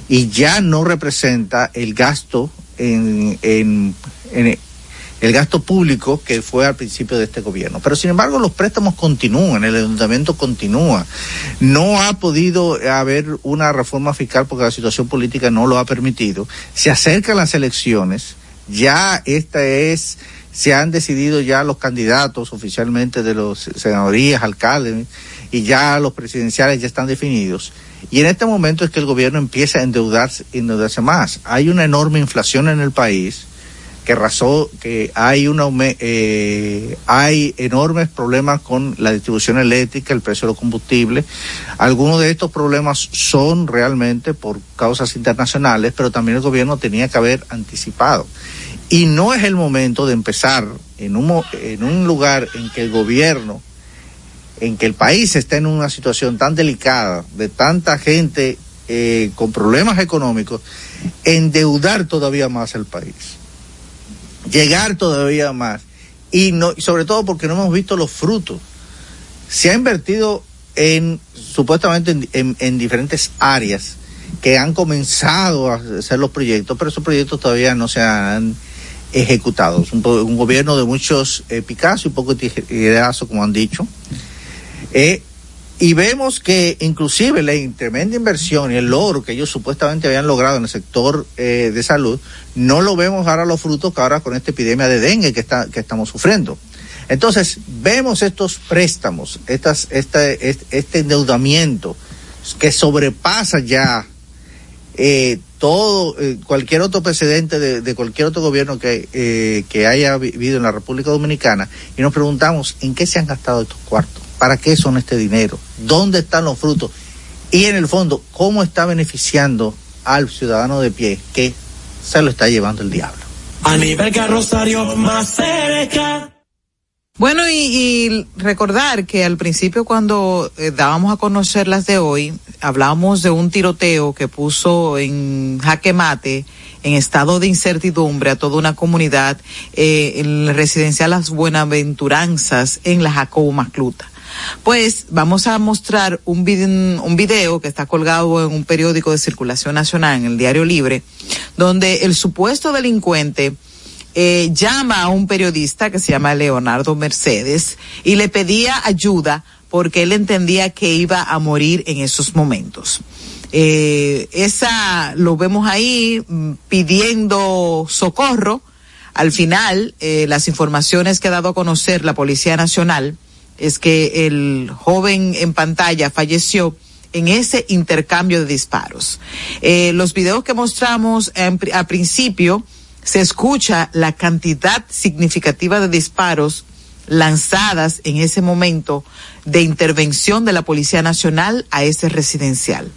Y 0.06 0.28
ya 0.28 0.60
no 0.60 0.84
representa 0.84 1.70
el 1.72 1.94
gasto 1.94 2.50
en, 2.76 3.38
en 3.40 3.94
el 5.24 5.32
gasto 5.32 5.62
público 5.62 6.20
que 6.22 6.42
fue 6.42 6.66
al 6.66 6.76
principio 6.76 7.16
de 7.16 7.24
este 7.24 7.40
gobierno. 7.40 7.80
Pero 7.82 7.96
sin 7.96 8.10
embargo 8.10 8.38
los 8.38 8.52
préstamos 8.52 8.94
continúan, 8.94 9.64
el 9.64 9.74
endeudamiento 9.74 10.36
continúa. 10.36 11.06
No 11.60 12.02
ha 12.02 12.12
podido 12.14 12.78
haber 12.90 13.38
una 13.42 13.72
reforma 13.72 14.12
fiscal 14.12 14.46
porque 14.46 14.64
la 14.64 14.70
situación 14.70 15.08
política 15.08 15.50
no 15.50 15.66
lo 15.66 15.78
ha 15.78 15.86
permitido. 15.86 16.46
Se 16.74 16.90
acercan 16.90 17.38
las 17.38 17.54
elecciones, 17.54 18.36
ya 18.68 19.22
esta 19.24 19.64
es, 19.64 20.18
se 20.52 20.74
han 20.74 20.90
decidido 20.90 21.40
ya 21.40 21.64
los 21.64 21.78
candidatos 21.78 22.52
oficialmente 22.52 23.22
de 23.22 23.34
los 23.34 23.70
senadorías, 23.76 24.42
alcaldes, 24.42 25.06
y 25.50 25.62
ya 25.62 25.98
los 26.00 26.12
presidenciales 26.12 26.80
ya 26.80 26.86
están 26.86 27.06
definidos. 27.06 27.72
Y 28.10 28.20
en 28.20 28.26
este 28.26 28.44
momento 28.44 28.84
es 28.84 28.90
que 28.90 29.00
el 29.00 29.06
gobierno 29.06 29.38
empieza 29.38 29.78
a 29.78 29.82
endeudarse, 29.82 30.44
endeudarse 30.52 31.00
más. 31.00 31.40
Hay 31.44 31.70
una 31.70 31.84
enorme 31.84 32.18
inflación 32.18 32.68
en 32.68 32.80
el 32.80 32.90
país 32.90 33.46
que 34.04 34.14
razó 34.14 34.70
que 34.80 35.10
hay 35.14 35.48
una 35.48 35.64
eh, 35.80 36.98
hay 37.06 37.54
enormes 37.56 38.08
problemas 38.08 38.60
con 38.60 38.94
la 38.98 39.12
distribución 39.12 39.58
eléctrica, 39.58 40.12
el 40.12 40.20
precio 40.20 40.46
de 40.46 40.52
los 40.52 40.58
combustibles. 40.58 41.24
Algunos 41.78 42.20
de 42.20 42.30
estos 42.30 42.50
problemas 42.50 43.08
son 43.12 43.66
realmente 43.66 44.34
por 44.34 44.58
causas 44.76 45.16
internacionales, 45.16 45.94
pero 45.96 46.10
también 46.10 46.36
el 46.36 46.42
gobierno 46.42 46.76
tenía 46.76 47.08
que 47.08 47.16
haber 47.16 47.46
anticipado. 47.48 48.26
Y 48.90 49.06
no 49.06 49.32
es 49.32 49.42
el 49.42 49.56
momento 49.56 50.06
de 50.06 50.12
empezar 50.12 50.66
en 50.98 51.16
un, 51.16 51.42
en 51.54 51.82
un 51.82 52.06
lugar 52.06 52.46
en 52.54 52.68
que 52.70 52.82
el 52.82 52.90
gobierno, 52.90 53.62
en 54.60 54.76
que 54.76 54.84
el 54.84 54.94
país 54.94 55.34
está 55.34 55.56
en 55.56 55.64
una 55.64 55.88
situación 55.88 56.36
tan 56.36 56.54
delicada, 56.54 57.24
de 57.36 57.48
tanta 57.48 57.98
gente 57.98 58.58
eh, 58.86 59.30
con 59.34 59.50
problemas 59.50 59.98
económicos, 59.98 60.60
endeudar 61.24 62.04
todavía 62.04 62.50
más 62.50 62.74
al 62.74 62.84
país 62.84 63.38
llegar 64.50 64.96
todavía 64.96 65.52
más. 65.52 65.82
Y 66.30 66.52
no, 66.52 66.74
sobre 66.78 67.04
todo 67.04 67.24
porque 67.24 67.46
no 67.46 67.54
hemos 67.54 67.72
visto 67.72 67.96
los 67.96 68.10
frutos. 68.10 68.60
Se 69.48 69.70
ha 69.70 69.74
invertido 69.74 70.42
en, 70.74 71.20
supuestamente 71.34 72.28
en, 72.32 72.56
en, 72.58 72.78
diferentes 72.78 73.30
áreas 73.38 73.96
que 74.42 74.58
han 74.58 74.74
comenzado 74.74 75.70
a 75.70 75.76
hacer 75.76 76.18
los 76.18 76.30
proyectos, 76.30 76.76
pero 76.76 76.90
esos 76.90 77.04
proyectos 77.04 77.38
todavía 77.38 77.74
no 77.74 77.86
se 77.86 78.00
han 78.00 78.56
ejecutado. 79.12 79.84
un, 79.92 80.04
un 80.04 80.36
gobierno 80.36 80.76
de 80.76 80.84
muchos 80.84 81.44
eh, 81.48 81.62
y 81.68 82.08
poco 82.08 82.36
tijerazos, 82.36 83.28
como 83.28 83.44
han 83.44 83.52
dicho. 83.52 83.86
Eh, 84.92 85.22
y 85.78 85.94
vemos 85.94 86.40
que 86.40 86.76
inclusive 86.80 87.42
la 87.42 87.52
tremenda 87.76 88.16
inversión 88.16 88.72
y 88.72 88.76
el 88.76 88.86
logro 88.86 89.22
que 89.22 89.32
ellos 89.32 89.50
supuestamente 89.50 90.06
habían 90.06 90.26
logrado 90.26 90.56
en 90.56 90.64
el 90.64 90.68
sector 90.68 91.26
eh, 91.36 91.72
de 91.74 91.82
salud, 91.82 92.20
no 92.54 92.80
lo 92.80 92.94
vemos 92.96 93.26
ahora 93.26 93.44
los 93.44 93.60
frutos 93.60 93.92
que 93.92 94.00
ahora 94.00 94.20
con 94.20 94.34
esta 94.36 94.52
epidemia 94.52 94.88
de 94.88 95.00
dengue 95.00 95.32
que, 95.32 95.40
está, 95.40 95.66
que 95.66 95.80
estamos 95.80 96.08
sufriendo. 96.08 96.56
Entonces, 97.08 97.58
vemos 97.66 98.22
estos 98.22 98.56
préstamos, 98.56 99.40
estas, 99.46 99.88
este, 99.90 100.56
este 100.70 100.98
endeudamiento 101.00 101.96
que 102.58 102.72
sobrepasa 102.72 103.58
ya 103.58 104.06
eh, 104.96 105.38
todo, 105.58 106.14
eh, 106.20 106.38
cualquier 106.46 106.82
otro 106.82 107.02
precedente 107.02 107.58
de, 107.58 107.94
cualquier 107.94 108.28
otro 108.28 108.42
gobierno 108.42 108.78
que, 108.78 109.08
eh, 109.12 109.64
que 109.68 109.86
haya 109.86 110.16
vivido 110.18 110.58
en 110.58 110.62
la 110.62 110.72
República 110.72 111.10
Dominicana 111.10 111.68
y 111.96 112.02
nos 112.02 112.12
preguntamos 112.12 112.76
en 112.80 112.94
qué 112.94 113.06
se 113.06 113.18
han 113.18 113.26
gastado 113.26 113.62
estos 113.62 113.78
cuartos. 113.84 114.23
¿Para 114.38 114.56
qué 114.56 114.76
son 114.76 114.96
este 114.96 115.16
dinero? 115.16 115.58
¿Dónde 115.78 116.20
están 116.20 116.44
los 116.44 116.58
frutos? 116.58 116.90
Y 117.50 117.66
en 117.66 117.76
el 117.76 117.88
fondo, 117.88 118.22
¿cómo 118.32 118.62
está 118.62 118.84
beneficiando 118.84 119.74
al 120.04 120.28
ciudadano 120.28 120.80
de 120.80 120.90
pie 120.90 121.20
que 121.32 121.54
se 122.04 122.20
lo 122.20 122.30
está 122.30 122.48
llevando 122.48 122.82
el 122.82 122.90
diablo? 122.90 123.22
A 123.62 123.76
nivel 123.76 124.12
Rosario 124.28 124.96
más 124.96 125.36
cerca. 125.36 126.30
Bueno, 127.16 127.48
y, 127.48 127.54
y, 127.54 128.26
recordar 128.36 129.06
que 129.06 129.24
al 129.24 129.36
principio 129.36 129.84
cuando 129.84 130.50
eh, 130.56 130.72
dábamos 130.72 131.12
a 131.12 131.16
conocer 131.16 131.68
las 131.68 131.86
de 131.86 131.98
hoy, 131.98 132.34
hablábamos 132.60 133.22
de 133.22 133.30
un 133.30 133.50
tiroteo 133.50 134.14
que 134.14 134.26
puso 134.26 134.98
en 134.98 135.60
jaque 135.62 135.92
mate, 135.92 136.44
en 136.82 136.94
estado 136.94 137.38
de 137.38 137.46
incertidumbre 137.46 138.30
a 138.30 138.36
toda 138.36 138.58
una 138.58 138.74
comunidad, 138.74 139.40
eh, 139.74 140.14
en 140.16 140.48
el 140.48 140.54
residencial 140.56 141.10
Las 141.10 141.30
Buenaventuranzas 141.30 142.80
en 142.82 143.04
la 143.04 143.12
Jacobo 143.12 143.52
Macluta. 143.52 144.10
Pues 144.62 145.06
vamos 145.10 145.46
a 145.46 145.58
mostrar 145.58 146.20
un 146.24 146.44
video, 146.44 147.60
que 147.60 147.68
está 147.68 147.86
colgado 147.86 148.44
en 148.46 148.52
un 148.52 148.64
periódico 148.64 149.10
de 149.10 149.18
circulación 149.18 149.74
nacional, 149.74 150.18
en 150.18 150.26
el 150.26 150.38
Diario 150.38 150.64
Libre, 150.64 151.02
donde 151.56 152.04
el 152.04 152.14
supuesto 152.14 152.72
delincuente 152.72 153.54
eh, 154.14 154.50
llama 154.52 155.02
a 155.02 155.08
un 155.08 155.26
periodista 155.26 155.90
que 155.90 155.98
se 155.98 156.12
llama 156.12 156.34
Leonardo 156.34 156.94
Mercedes 156.94 157.78
y 158.04 158.14
le 158.14 158.28
pedía 158.28 158.80
ayuda 158.84 159.44
porque 159.70 160.04
él 160.04 160.12
entendía 160.12 160.70
que 160.70 160.94
iba 160.94 161.22
a 161.22 161.38
morir 161.40 161.82
en 161.86 161.98
esos 161.98 162.36
momentos. 162.36 163.00
Eh, 163.50 164.28
esa 164.32 165.14
lo 165.16 165.36
vemos 165.36 165.68
ahí 165.68 166.24
mm, 166.26 166.52
pidiendo 166.68 167.86
socorro. 167.88 168.62
Al 169.14 169.30
final, 169.30 169.94
eh, 170.00 170.26
las 170.28 170.48
informaciones 170.48 171.20
que 171.20 171.28
ha 171.28 171.32
dado 171.32 171.50
a 171.50 171.54
conocer 171.54 172.04
la 172.04 172.14
Policía 172.14 172.56
Nacional 172.56 173.16
es 173.58 173.78
que 173.78 174.26
el 174.26 174.70
joven 174.74 175.34
en 175.36 175.54
pantalla 175.54 176.10
falleció 176.10 176.76
en 177.12 177.28
ese 177.28 177.64
intercambio 177.68 178.40
de 178.40 178.46
disparos. 178.46 179.20
Eh, 179.62 179.92
los 179.94 180.14
videos 180.14 180.44
que 180.44 180.54
mostramos 180.54 181.32
a 181.72 181.86
principio 181.86 182.64
se 183.04 183.20
escucha 183.20 183.90
la 183.92 184.12
cantidad 184.12 184.84
significativa 184.88 185.78
de 185.78 185.88
disparos 185.88 186.64
lanzadas 187.06 188.00
en 188.04 188.16
ese 188.16 188.40
momento 188.40 189.04
de 189.44 189.62
intervención 189.62 190.44
de 190.44 190.52
la 190.52 190.62
Policía 190.62 191.02
Nacional 191.02 191.66
a 191.70 191.84
ese 191.84 192.08
residencial. 192.08 192.90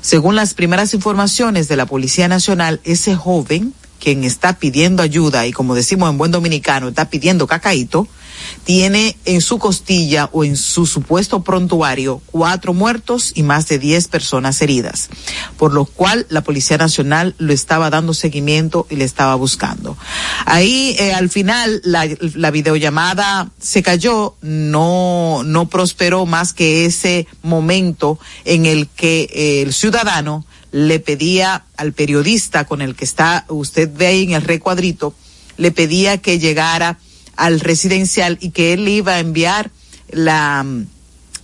Según 0.00 0.36
las 0.36 0.52
primeras 0.52 0.92
informaciones 0.92 1.66
de 1.66 1.76
la 1.76 1.86
Policía 1.86 2.28
Nacional, 2.28 2.80
ese 2.84 3.16
joven, 3.16 3.72
quien 4.04 4.22
está 4.22 4.58
pidiendo 4.58 5.02
ayuda 5.02 5.46
y 5.46 5.52
como 5.52 5.74
decimos 5.74 6.10
en 6.10 6.18
buen 6.18 6.30
dominicano, 6.30 6.88
está 6.88 7.08
pidiendo 7.08 7.46
cacaíto, 7.46 8.06
tiene 8.64 9.16
en 9.24 9.40
su 9.40 9.58
costilla 9.58 10.28
o 10.30 10.44
en 10.44 10.58
su 10.58 10.84
supuesto 10.84 11.42
prontuario 11.42 12.20
cuatro 12.26 12.74
muertos 12.74 13.32
y 13.34 13.42
más 13.42 13.66
de 13.66 13.78
diez 13.78 14.08
personas 14.08 14.60
heridas, 14.60 15.08
por 15.56 15.72
lo 15.72 15.86
cual 15.86 16.26
la 16.28 16.42
Policía 16.42 16.76
Nacional 16.76 17.34
lo 17.38 17.54
estaba 17.54 17.88
dando 17.88 18.12
seguimiento 18.12 18.86
y 18.90 18.96
le 18.96 19.06
estaba 19.06 19.36
buscando. 19.36 19.96
Ahí 20.44 20.94
eh, 20.98 21.14
al 21.14 21.30
final 21.30 21.80
la, 21.82 22.06
la 22.34 22.50
videollamada 22.50 23.50
se 23.58 23.82
cayó, 23.82 24.34
no, 24.42 25.40
no 25.46 25.70
prosperó 25.70 26.26
más 26.26 26.52
que 26.52 26.84
ese 26.84 27.26
momento 27.42 28.18
en 28.44 28.66
el 28.66 28.86
que 28.88 29.30
eh, 29.32 29.62
el 29.62 29.72
ciudadano 29.72 30.44
le 30.74 30.98
pedía 30.98 31.66
al 31.76 31.92
periodista 31.92 32.64
con 32.64 32.82
el 32.82 32.96
que 32.96 33.04
está, 33.04 33.44
usted 33.46 33.88
ve 33.94 34.08
ahí 34.08 34.24
en 34.24 34.32
el 34.32 34.42
recuadrito, 34.42 35.14
le 35.56 35.70
pedía 35.70 36.18
que 36.18 36.40
llegara 36.40 36.98
al 37.36 37.60
residencial 37.60 38.38
y 38.40 38.50
que 38.50 38.72
él 38.72 38.88
iba 38.88 39.12
a 39.12 39.20
enviar 39.20 39.70
la, 40.10 40.66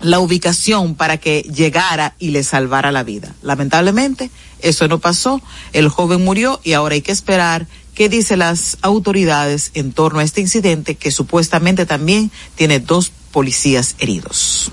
la 0.01 0.19
ubicación 0.19 0.97
para 0.97 1.19
que 1.19 1.43
llegara 1.43 2.17
y 2.19 2.31
le 2.31 2.43
salvara 2.43 2.91
la 2.91 3.05
vida. 3.05 3.33
Lamentablemente, 3.41 4.33
eso 4.59 4.89
no 4.89 4.99
pasó, 4.99 5.41
el 5.73 5.89
joven 5.89 6.25
murió 6.25 6.61
y 6.65 6.73
ahora 6.73 6.97
hay 6.97 7.03
que 7.03 7.13
esperar 7.13 7.69
qué 7.95 8.09
dicen 8.09 8.41
las 8.41 8.79
autoridades 8.83 9.71
en 9.75 9.93
torno 9.93 10.19
a 10.19 10.25
este 10.25 10.41
incidente 10.41 10.97
que 10.97 11.13
supuestamente 11.13 11.87
también 11.87 12.33
tiene 12.57 12.81
dos 12.81 13.13
policías 13.31 13.95
heridos. 14.01 14.73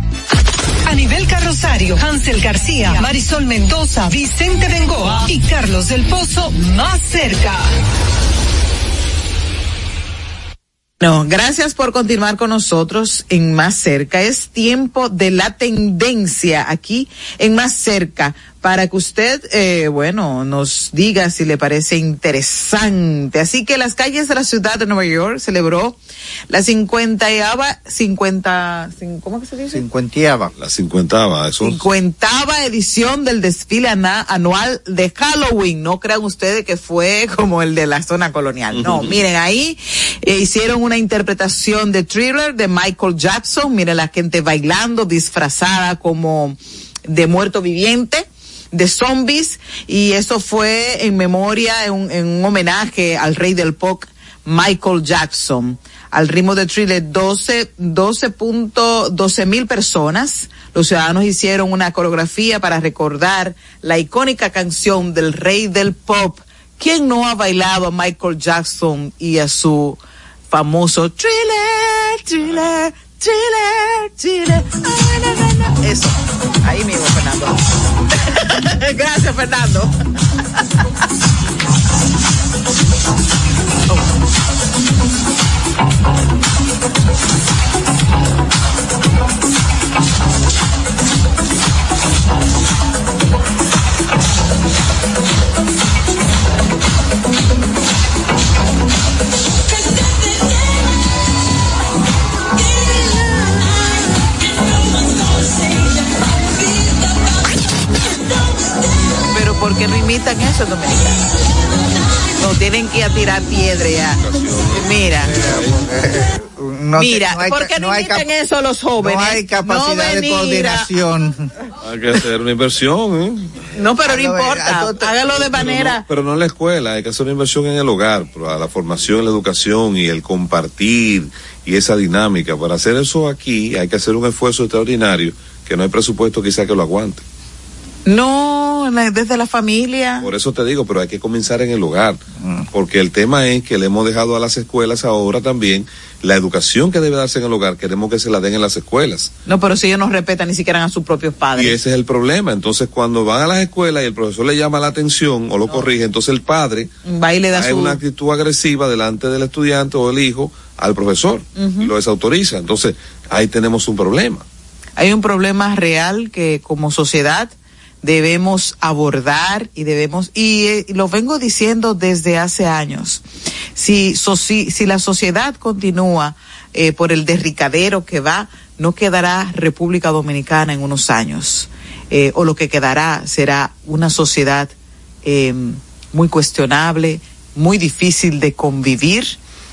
A 0.87 0.95
nivel 0.95 1.27
carrosario, 1.27 1.95
Hansel 1.97 2.41
García, 2.41 2.99
Marisol 3.01 3.45
Mendoza, 3.45 4.09
Vicente 4.09 4.67
Bengoa 4.67 5.25
y 5.27 5.39
Carlos 5.39 5.89
del 5.89 6.03
Pozo 6.05 6.51
más 6.75 7.01
cerca. 7.01 7.53
No, 11.01 11.25
gracias 11.27 11.73
por 11.73 11.91
continuar 11.91 12.37
con 12.37 12.51
nosotros 12.51 13.25
en 13.29 13.55
Más 13.55 13.73
Cerca. 13.73 14.21
Es 14.21 14.49
tiempo 14.49 15.09
de 15.09 15.31
la 15.31 15.57
tendencia 15.57 16.69
aquí 16.69 17.07
en 17.39 17.55
Más 17.55 17.73
Cerca 17.73 18.35
para 18.61 18.87
que 18.87 18.95
usted, 18.95 19.41
eh, 19.53 19.87
bueno, 19.87 20.45
nos 20.45 20.89
diga 20.93 21.31
si 21.31 21.45
le 21.45 21.57
parece 21.57 21.97
interesante. 21.97 23.39
Así 23.39 23.65
que 23.65 23.77
las 23.79 23.95
calles 23.95 24.27
de 24.27 24.35
la 24.35 24.43
ciudad 24.43 24.77
de 24.77 24.85
Nueva 24.85 25.03
York 25.05 25.39
celebró 25.39 25.97
la 26.47 26.61
cincuentaava, 26.61 27.79
cincuenta, 27.87 28.87
cin- 28.99 29.19
¿cómo 29.19 29.39
que 29.39 29.47
se 29.47 29.57
dice? 29.57 29.79
Cincuentiava. 29.79 30.51
La 30.59 30.69
cincuentava, 30.69 31.47
eso. 31.49 31.65
cincuentava 31.65 32.63
edición 32.63 33.25
del 33.25 33.41
desfile 33.41 33.89
anual 33.89 34.81
de 34.85 35.09
Halloween. 35.09 35.81
No 35.81 35.99
crean 35.99 36.23
ustedes 36.23 36.63
que 36.63 36.77
fue 36.77 37.27
como 37.35 37.63
el 37.63 37.73
de 37.73 37.87
la 37.87 38.03
zona 38.03 38.31
colonial. 38.31 38.83
No, 38.83 39.01
miren, 39.01 39.37
ahí 39.37 39.75
eh, 40.21 40.37
hicieron 40.37 40.83
una 40.83 40.97
interpretación 40.97 41.91
de 41.91 42.03
thriller 42.03 42.53
de 42.53 42.67
Michael 42.67 43.15
Jackson. 43.15 43.73
Miren 43.75 43.97
la 43.97 44.09
gente 44.09 44.41
bailando, 44.41 45.05
disfrazada 45.05 45.95
como 45.97 46.55
de 47.07 47.25
muerto 47.25 47.63
viviente 47.63 48.27
de 48.71 48.87
zombies 48.87 49.59
y 49.87 50.13
eso 50.13 50.39
fue 50.39 51.05
en 51.05 51.17
memoria, 51.17 51.85
en 51.85 51.93
un, 51.93 52.11
en 52.11 52.43
homenaje 52.43 53.17
al 53.17 53.35
rey 53.35 53.53
del 53.53 53.73
pop, 53.73 54.03
Michael 54.45 55.03
Jackson. 55.03 55.77
Al 56.09 56.27
ritmo 56.27 56.55
de 56.55 56.65
thriller, 56.65 57.11
12, 57.11 57.75
12.12 57.77 59.45
mil 59.45 59.65
personas. 59.65 60.49
Los 60.73 60.87
ciudadanos 60.87 61.23
hicieron 61.23 61.71
una 61.71 61.91
coreografía 61.93 62.59
para 62.59 62.79
recordar 62.79 63.55
la 63.81 63.97
icónica 63.97 64.49
canción 64.49 65.13
del 65.13 65.33
rey 65.33 65.67
del 65.67 65.93
pop 65.93 66.39
¿Quién 66.81 67.07
no 67.07 67.27
ha 67.27 67.35
bailado 67.35 67.85
a 67.85 67.91
Michael 67.91 68.39
Jackson 68.39 69.13
y 69.19 69.37
a 69.37 69.47
su 69.47 69.95
famoso 70.49 71.11
thriller, 71.11 72.25
thriller, 72.25 72.91
thriller, 73.19 74.11
thriller? 74.17 74.63
Ah. 74.83 75.75
Eso, 75.85 76.09
ahí 76.65 76.83
mismo, 76.83 77.05
Fernando. 77.05 77.45
Gracias, 78.95 79.35
Fernando. 79.35 79.89
Pero 109.61 109.69
¿por 109.69 109.77
qué 109.77 109.87
no 109.87 109.95
imitan 109.95 110.39
eso, 110.41 110.65
dominicanos? 110.65 111.31
No 112.41 112.49
tienen 112.57 112.87
que 112.87 112.97
ir 112.99 113.03
a 113.03 113.09
tirar 113.09 113.41
piedra 113.43 113.87
ya. 113.89 114.17
Mira. 114.89 115.27
No 116.81 116.99
te- 116.99 117.05
Mira, 117.05 117.33
no 117.35 117.41
hay 117.41 117.49
¿por 117.49 117.59
ca- 117.61 117.67
qué 117.67 117.79
no, 117.79 117.91
hay 117.91 118.07
eso 118.29 118.61
los 118.61 118.81
jóvenes? 118.81 119.19
No 119.19 119.25
hay 119.25 119.45
capacidad 119.45 120.13
No 120.15 120.21
de 120.21 120.29
coordinación. 120.29 121.51
Hay 121.87 121.99
que 121.99 122.09
hacer 122.09 122.41
una 122.41 122.51
inversión, 122.51 123.21
¿eh? 123.21 123.47
No, 123.79 123.95
pero 123.95 124.15
no 124.17 124.33
Ah, 124.33 124.37
no, 124.37 124.39
importa. 124.39 125.09
Hágalo 125.09 125.39
de 125.39 125.49
manera. 125.49 126.05
Pero 126.07 126.23
no 126.23 126.33
en 126.33 126.39
la 126.39 126.45
escuela, 126.47 126.93
hay 126.93 127.03
que 127.03 127.09
hacer 127.09 127.23
una 127.23 127.31
inversión 127.33 127.65
en 127.67 127.77
el 127.77 127.87
hogar, 127.87 128.25
para 128.31 128.57
la 128.57 128.67
formación, 128.67 129.23
la 129.25 129.31
educación 129.31 129.95
y 129.97 130.07
el 130.07 130.21
compartir 130.21 131.29
y 131.65 131.75
esa 131.75 131.95
dinámica. 131.95 132.57
Para 132.57 132.75
hacer 132.75 132.95
eso 132.97 133.27
aquí 133.27 133.75
hay 133.75 133.87
que 133.87 133.95
hacer 133.95 134.15
un 134.15 134.25
esfuerzo 134.27 134.63
extraordinario 134.63 135.33
que 135.67 135.77
no 135.77 135.83
hay 135.83 135.89
presupuesto 135.89 136.41
quizá 136.41 136.65
que 136.65 136.75
lo 136.75 136.81
aguante. 136.81 137.21
No, 138.05 138.89
desde 139.13 139.37
la 139.37 139.45
familia. 139.45 140.19
Por 140.23 140.35
eso 140.35 140.51
te 140.53 140.65
digo, 140.65 140.85
pero 140.85 141.01
hay 141.01 141.07
que 141.07 141.19
comenzar 141.19 141.61
en 141.61 141.69
el 141.71 141.81
hogar, 141.83 142.15
porque 142.71 142.99
el 142.99 143.11
tema 143.11 143.47
es 143.47 143.63
que 143.63 143.77
le 143.77 143.85
hemos 143.87 144.05
dejado 144.05 144.35
a 144.35 144.39
las 144.39 144.57
escuelas 144.57 145.05
ahora 145.05 145.41
también 145.41 145.85
la 146.21 146.35
educación 146.35 146.91
que 146.91 146.99
debe 146.99 147.15
darse 147.15 147.39
en 147.39 147.45
el 147.45 147.53
hogar, 147.53 147.77
queremos 147.77 148.09
que 148.11 148.19
se 148.19 148.29
la 148.29 148.39
den 148.39 148.53
en 148.53 148.61
las 148.61 148.77
escuelas. 148.77 149.31
No, 149.45 149.59
pero 149.59 149.75
si 149.75 149.87
ellos 149.87 149.99
no 149.99 150.09
respetan 150.09 150.47
ni 150.47 150.53
siquiera 150.53 150.83
a 150.83 150.89
sus 150.89 151.03
propios 151.03 151.33
padres. 151.33 151.65
Y 151.65 151.69
ese 151.69 151.89
es 151.89 151.95
el 151.95 152.05
problema. 152.05 152.51
Entonces, 152.51 152.89
cuando 152.89 153.25
van 153.25 153.41
a 153.41 153.47
las 153.47 153.57
escuelas 153.59 154.03
y 154.03 154.07
el 154.07 154.13
profesor 154.13 154.45
le 154.45 154.55
llama 154.55 154.79
la 154.79 154.87
atención 154.87 155.51
o 155.51 155.57
lo 155.57 155.67
corrige, 155.67 156.03
entonces 156.03 156.29
el 156.29 156.41
padre 156.41 156.89
Va 157.21 157.33
y 157.33 157.39
le 157.39 157.49
da 157.49 157.61
hay 157.61 157.71
su. 157.71 157.77
una 157.77 157.91
actitud 157.91 158.31
agresiva 158.31 158.87
delante 158.87 159.27
del 159.27 159.41
estudiante 159.43 159.97
o 159.97 160.11
el 160.11 160.19
hijo 160.19 160.51
al 160.77 160.93
profesor 160.93 161.41
y 161.55 161.85
lo 161.85 161.95
desautoriza. 161.95 162.57
Entonces, 162.57 162.95
ahí 163.29 163.47
tenemos 163.47 163.87
un 163.87 163.95
problema. 163.95 164.45
Hay 164.95 165.13
un 165.13 165.21
problema 165.21 165.75
real 165.75 166.29
que 166.31 166.61
como 166.61 166.91
sociedad 166.91 167.49
debemos 168.01 168.77
abordar 168.79 169.69
y 169.75 169.83
debemos, 169.83 170.31
y, 170.33 170.65
eh, 170.65 170.85
lo 170.89 171.07
vengo 171.07 171.39
diciendo 171.39 171.93
desde 171.93 172.37
hace 172.37 172.65
años, 172.65 173.21
si, 173.73 174.13
soci- 174.13 174.69
si 174.71 174.85
la 174.85 174.99
sociedad 174.99 175.55
continúa 175.55 176.35
eh, 176.73 176.93
por 176.93 177.11
el 177.11 177.25
derricadero 177.25 178.05
que 178.05 178.19
va, 178.19 178.49
no 178.77 178.93
quedará 178.93 179.51
República 179.53 180.09
Dominicana 180.09 180.73
en 180.73 180.81
unos 180.83 181.09
años, 181.09 181.69
Eh, 182.13 182.33
o 182.35 182.43
lo 182.43 182.55
que 182.55 182.67
quedará 182.67 183.23
será 183.25 183.71
una 183.87 184.09
sociedad 184.09 184.67
eh, 185.23 185.53
muy 186.11 186.27
cuestionable, 186.27 187.21
muy 187.55 187.77
difícil 187.77 188.41
de 188.41 188.51
convivir 188.51 189.23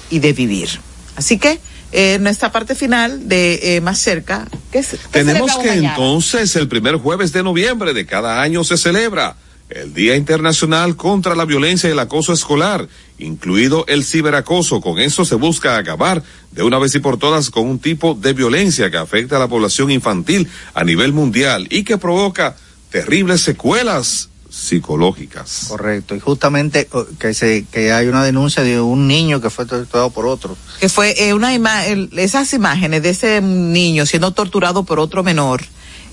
y 0.08 0.20
de 0.20 0.32
vivir. 0.32 0.68
Así 1.16 1.36
que, 1.38 1.58
eh, 1.92 2.14
en 2.14 2.26
esta 2.26 2.52
parte 2.52 2.74
final 2.74 3.28
de 3.28 3.76
eh, 3.76 3.80
más 3.80 3.98
cerca, 3.98 4.46
¿qué, 4.72 4.82
se- 4.82 4.96
qué 4.98 5.02
Tenemos 5.10 5.56
que 5.56 5.68
mañana? 5.68 5.90
entonces 5.90 6.54
el 6.56 6.68
primer 6.68 6.96
jueves 6.96 7.32
de 7.32 7.42
noviembre 7.42 7.92
de 7.94 8.06
cada 8.06 8.40
año 8.42 8.64
se 8.64 8.76
celebra 8.76 9.36
el 9.70 9.92
Día 9.92 10.16
Internacional 10.16 10.96
contra 10.96 11.34
la 11.34 11.44
Violencia 11.44 11.88
y 11.90 11.92
el 11.92 11.98
Acoso 11.98 12.32
Escolar, 12.32 12.88
incluido 13.18 13.84
el 13.86 14.02
ciberacoso. 14.02 14.80
Con 14.80 14.98
eso 14.98 15.26
se 15.26 15.34
busca 15.34 15.76
acabar 15.76 16.22
de 16.52 16.62
una 16.62 16.78
vez 16.78 16.94
y 16.94 17.00
por 17.00 17.18
todas 17.18 17.50
con 17.50 17.66
un 17.66 17.78
tipo 17.78 18.14
de 18.14 18.32
violencia 18.32 18.90
que 18.90 18.96
afecta 18.96 19.36
a 19.36 19.40
la 19.40 19.48
población 19.48 19.90
infantil 19.90 20.48
a 20.72 20.84
nivel 20.84 21.12
mundial 21.12 21.66
y 21.70 21.84
que 21.84 21.98
provoca 21.98 22.56
terribles 22.90 23.42
secuelas 23.42 24.30
psicológicas. 24.58 25.66
Correcto, 25.68 26.14
y 26.14 26.20
justamente 26.20 26.88
oh, 26.92 27.04
que 27.18 27.34
se 27.34 27.64
que 27.70 27.92
hay 27.92 28.06
una 28.08 28.24
denuncia 28.24 28.62
de 28.62 28.80
un 28.80 29.06
niño 29.06 29.40
que 29.40 29.50
fue 29.50 29.66
torturado 29.66 30.10
por 30.10 30.26
otro. 30.26 30.56
que 30.80 30.88
fue 30.88 31.14
eh, 31.28 31.34
una 31.34 31.54
ima- 31.54 31.84
el- 31.86 32.10
esas 32.18 32.52
imágenes 32.52 33.02
de 33.02 33.10
ese 33.10 33.40
niño 33.40 34.06
siendo 34.06 34.32
torturado 34.32 34.84
por 34.84 34.98
otro 35.00 35.22
menor 35.22 35.62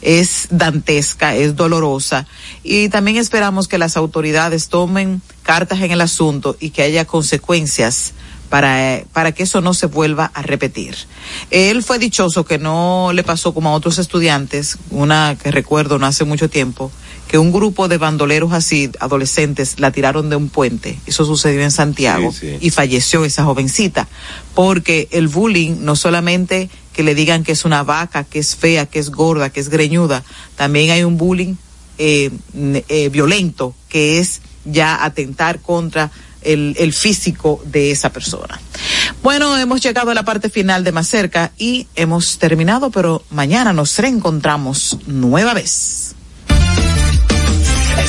es 0.01 0.47
dantesca, 0.51 1.35
es 1.35 1.55
dolorosa 1.55 2.27
y 2.63 2.89
también 2.89 3.17
esperamos 3.17 3.67
que 3.67 3.77
las 3.79 3.97
autoridades 3.97 4.67
tomen 4.69 5.21
cartas 5.41 5.81
en 5.81 5.91
el 5.91 6.01
asunto 6.01 6.55
y 6.59 6.69
que 6.69 6.83
haya 6.83 7.05
consecuencias 7.05 8.13
para, 8.49 8.93
eh, 8.97 9.07
para 9.11 9.31
que 9.31 9.43
eso 9.43 9.61
no 9.61 9.73
se 9.73 9.87
vuelva 9.87 10.29
a 10.35 10.43
repetir. 10.43 10.95
Él 11.49 11.81
fue 11.81 11.97
dichoso 11.97 12.45
que 12.45 12.59
no 12.59 13.11
le 13.13 13.23
pasó 13.23 13.53
como 13.53 13.69
a 13.69 13.73
otros 13.73 13.97
estudiantes, 13.97 14.77
una 14.91 15.35
que 15.41 15.49
recuerdo 15.49 15.97
no 15.97 16.05
hace 16.05 16.23
mucho 16.25 16.49
tiempo, 16.49 16.91
que 17.27 17.37
un 17.37 17.51
grupo 17.51 17.87
de 17.87 17.97
bandoleros 17.97 18.53
así, 18.53 18.91
adolescentes, 18.99 19.79
la 19.79 19.91
tiraron 19.91 20.29
de 20.29 20.35
un 20.35 20.49
puente. 20.49 20.99
Eso 21.05 21.25
sucedió 21.25 21.61
en 21.61 21.71
Santiago 21.71 22.31
Sí, 22.31 22.51
sí. 22.51 22.57
y 22.61 22.69
falleció 22.69 23.25
esa 23.25 23.43
jovencita. 23.45 24.07
Porque 24.53 25.07
el 25.11 25.27
bullying 25.27 25.77
no 25.79 25.95
solamente 25.95 26.69
que 26.93 27.03
le 27.03 27.15
digan 27.15 27.43
que 27.43 27.51
es 27.51 27.65
una 27.65 27.83
vaca, 27.83 28.23
que 28.23 28.39
es 28.39 28.55
fea, 28.55 28.85
que 28.85 28.99
es 28.99 29.09
gorda, 29.09 29.49
que 29.49 29.59
es 29.59 29.69
greñuda, 29.69 30.23
también 30.55 30.91
hay 30.91 31.03
un 31.03 31.17
bullying 31.17 31.55
eh, 31.97 32.29
eh, 32.89 33.09
violento 33.09 33.75
que 33.89 34.19
es 34.19 34.41
ya 34.65 35.03
atentar 35.03 35.59
contra 35.59 36.11
el, 36.41 36.75
el 36.77 36.93
físico 36.93 37.61
de 37.65 37.91
esa 37.91 38.11
persona. 38.11 38.59
Bueno, 39.23 39.57
hemos 39.57 39.81
llegado 39.81 40.11
a 40.11 40.13
la 40.13 40.23
parte 40.23 40.49
final 40.49 40.83
de 40.83 40.91
más 40.91 41.07
cerca 41.07 41.51
y 41.57 41.87
hemos 41.95 42.37
terminado, 42.37 42.91
pero 42.91 43.23
mañana 43.31 43.73
nos 43.73 43.97
reencontramos 43.97 44.99
nueva 45.07 45.53
vez. 45.53 46.04